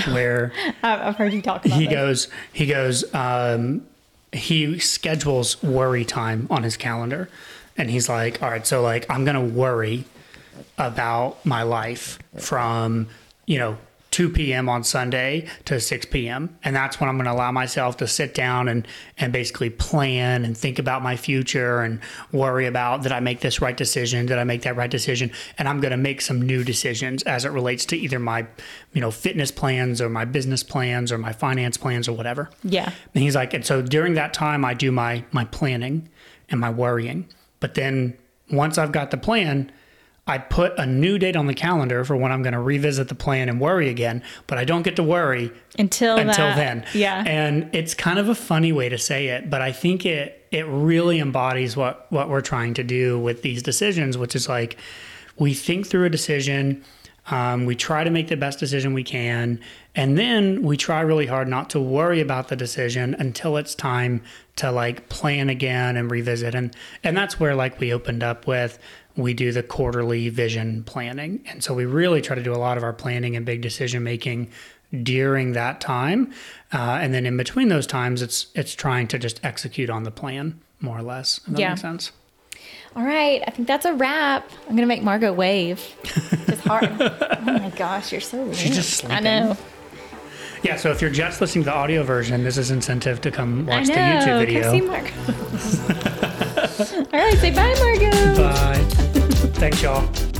where 0.05 0.51
I've, 0.83 1.15
heard 1.15 1.33
you 1.33 1.41
talk 1.41 1.65
about 1.65 1.77
he 1.77 1.85
this. 1.85 1.93
goes 1.93 2.27
he 2.53 2.65
goes 2.65 3.13
um, 3.13 3.85
he 4.31 4.79
schedules 4.79 5.61
worry 5.63 6.05
time 6.05 6.47
on 6.49 6.63
his 6.63 6.77
calendar, 6.77 7.29
and 7.77 7.89
he's 7.89 8.09
like, 8.09 8.41
all 8.41 8.49
right, 8.49 8.65
so 8.65 8.81
like 8.81 9.05
I'm 9.09 9.25
gonna 9.25 9.43
worry 9.45 10.05
about 10.77 11.43
my 11.45 11.63
life 11.63 12.19
from 12.37 13.07
you 13.45 13.57
know 13.59 13.77
2 14.11 14.29
p.m. 14.29 14.69
on 14.69 14.83
Sunday 14.83 15.47
to 15.65 15.79
6 15.79 16.05
p.m. 16.07 16.57
and 16.63 16.75
that's 16.75 16.99
when 16.99 17.09
I'm 17.09 17.17
going 17.17 17.25
to 17.25 17.31
allow 17.31 17.51
myself 17.51 17.97
to 17.97 18.07
sit 18.07 18.33
down 18.33 18.67
and 18.67 18.87
and 19.17 19.33
basically 19.33 19.69
plan 19.69 20.45
and 20.45 20.57
think 20.57 20.79
about 20.79 21.03
my 21.03 21.15
future 21.15 21.81
and 21.81 21.99
worry 22.31 22.65
about 22.65 23.03
did 23.03 23.11
I 23.11 23.19
make 23.19 23.41
this 23.41 23.61
right 23.61 23.75
decision 23.75 24.25
did 24.25 24.37
I 24.37 24.43
make 24.43 24.63
that 24.63 24.75
right 24.75 24.89
decision 24.89 25.31
and 25.57 25.67
I'm 25.67 25.79
going 25.79 25.91
to 25.91 25.97
make 25.97 26.21
some 26.21 26.41
new 26.41 26.63
decisions 26.63 27.23
as 27.23 27.45
it 27.45 27.49
relates 27.49 27.85
to 27.87 27.97
either 27.97 28.19
my 28.19 28.47
you 28.93 29.01
know 29.01 29.11
fitness 29.11 29.51
plans 29.51 30.01
or 30.01 30.09
my 30.09 30.25
business 30.25 30.63
plans 30.63 31.11
or 31.11 31.17
my 31.17 31.33
finance 31.33 31.77
plans 31.77 32.07
or 32.07 32.13
whatever. 32.13 32.49
yeah 32.63 32.91
And 33.13 33.23
he's 33.23 33.35
like, 33.35 33.53
and 33.53 33.65
so 33.65 33.81
during 33.81 34.13
that 34.15 34.33
time, 34.33 34.65
I 34.65 34.73
do 34.73 34.91
my 34.91 35.23
my 35.31 35.45
planning 35.45 36.09
and 36.49 36.59
my 36.59 36.69
worrying. 36.69 37.27
But 37.59 37.73
then 37.75 38.17
once 38.51 38.77
I've 38.77 38.91
got 38.91 39.11
the 39.11 39.17
plan, 39.17 39.71
I 40.27 40.37
put 40.37 40.77
a 40.77 40.85
new 40.85 41.17
date 41.17 41.35
on 41.35 41.47
the 41.47 41.53
calendar 41.53 42.03
for 42.03 42.15
when 42.15 42.31
I'm 42.31 42.43
going 42.43 42.53
to 42.53 42.59
revisit 42.59 43.07
the 43.07 43.15
plan 43.15 43.47
and 43.49 43.59
worry 43.61 43.89
again. 43.89 44.21
But 44.45 44.57
I 44.57 44.65
don't 44.65 44.83
get 44.83 44.95
to 44.97 45.03
worry 45.03 45.51
until 45.79 46.17
until 46.17 46.47
that- 46.47 46.55
then. 46.57 46.85
yeah 46.93 47.23
And 47.25 47.69
it's 47.73 47.93
kind 47.93 48.19
of 48.19 48.27
a 48.29 48.35
funny 48.35 48.71
way 48.73 48.89
to 48.89 48.97
say 48.97 49.27
it, 49.27 49.49
but 49.49 49.61
I 49.61 49.71
think 49.71 50.05
it 50.05 50.33
it 50.51 50.65
really 50.67 51.19
embodies 51.19 51.75
what 51.75 52.05
what 52.11 52.29
we're 52.29 52.41
trying 52.41 52.73
to 52.75 52.83
do 52.83 53.19
with 53.19 53.41
these 53.41 53.63
decisions, 53.63 54.17
which 54.17 54.35
is 54.35 54.47
like 54.49 54.77
we 55.37 55.53
think 55.53 55.87
through 55.87 56.05
a 56.05 56.09
decision. 56.09 56.83
Um, 57.29 57.65
we 57.65 57.75
try 57.75 58.05
to 58.05 58.09
make 58.09 58.29
the 58.29 58.37
best 58.37 58.57
decision 58.57 58.93
we 58.93 59.03
can. 59.03 59.59
And 59.95 60.17
then 60.17 60.61
we 60.63 60.77
try 60.77 61.01
really 61.01 61.25
hard 61.25 61.49
not 61.49 61.69
to 61.71 61.79
worry 61.81 62.21
about 62.21 62.47
the 62.47 62.55
decision 62.55 63.17
until 63.19 63.57
it's 63.57 63.75
time 63.75 64.21
to 64.55 64.71
like 64.71 65.09
plan 65.09 65.49
again 65.49 65.97
and 65.97 66.09
revisit. 66.09 66.55
And, 66.55 66.73
and 67.03 67.17
that's 67.17 67.37
where 67.37 67.53
like 67.53 67.81
we 67.81 67.91
opened 67.91 68.23
up 68.23 68.47
with, 68.47 68.79
we 69.17 69.33
do 69.33 69.51
the 69.51 69.63
quarterly 69.63 70.29
vision 70.29 70.83
planning. 70.83 71.43
And 71.47 71.63
so 71.63 71.73
we 71.73 71.85
really 71.85 72.21
try 72.21 72.35
to 72.35 72.43
do 72.43 72.53
a 72.53 72.57
lot 72.57 72.77
of 72.77 72.83
our 72.83 72.93
planning 72.93 73.35
and 73.35 73.45
big 73.45 73.61
decision 73.61 74.03
making 74.03 74.49
during 75.03 75.51
that 75.53 75.81
time. 75.81 76.31
Uh, 76.71 76.99
and 77.01 77.13
then 77.13 77.25
in 77.25 77.35
between 77.35 77.67
those 77.67 77.85
times, 77.87 78.21
it's, 78.21 78.47
it's 78.55 78.73
trying 78.75 79.07
to 79.07 79.17
just 79.19 79.43
execute 79.43 79.89
on 79.89 80.03
the 80.03 80.11
plan 80.11 80.61
more 80.79 80.97
or 80.97 81.01
less. 81.01 81.39
That 81.47 81.59
Yeah. 81.59 81.75
sense. 81.75 82.11
All 82.95 83.03
right, 83.03 83.43
I 83.45 83.51
think 83.51 83.67
that's 83.67 83.85
a 83.85 83.93
wrap. 83.93 84.49
I'm 84.67 84.75
gonna 84.75 84.87
make 84.87 85.03
Margot 85.03 85.31
wave. 85.33 85.79
Just 86.47 86.63
hard. 86.63 86.85
oh 86.99 87.41
my 87.45 87.71
gosh, 87.75 88.11
you're 88.11 88.21
so. 88.21 88.51
She's 88.53 88.75
just 88.75 89.03
limp. 89.03 89.13
I 89.15 89.19
know. 89.19 89.57
Yeah, 90.63 90.77
so 90.77 90.89
if 90.89 90.99
you're 91.01 91.11
just 91.11 91.39
listening 91.39 91.65
to 91.65 91.69
the 91.69 91.75
audio 91.75 92.01
version, 92.01 92.43
this 92.43 92.57
is 92.57 92.71
incentive 92.71 93.21
to 93.21 93.29
come 93.29 93.67
watch 93.67 93.87
I 93.91 93.93
know. 93.93 93.93
the 93.93 94.01
YouTube 94.01 94.25
Come 94.25 94.39
video. 94.39 94.71
see 94.71 94.81
Margot. 94.81 95.11
All 97.13 97.19
right, 97.19 97.37
say 97.37 97.51
bye, 97.51 97.75
Margot. 97.79 98.35
Bye. 98.41 99.03
Thanks, 99.59 99.81
y'all. 99.81 100.36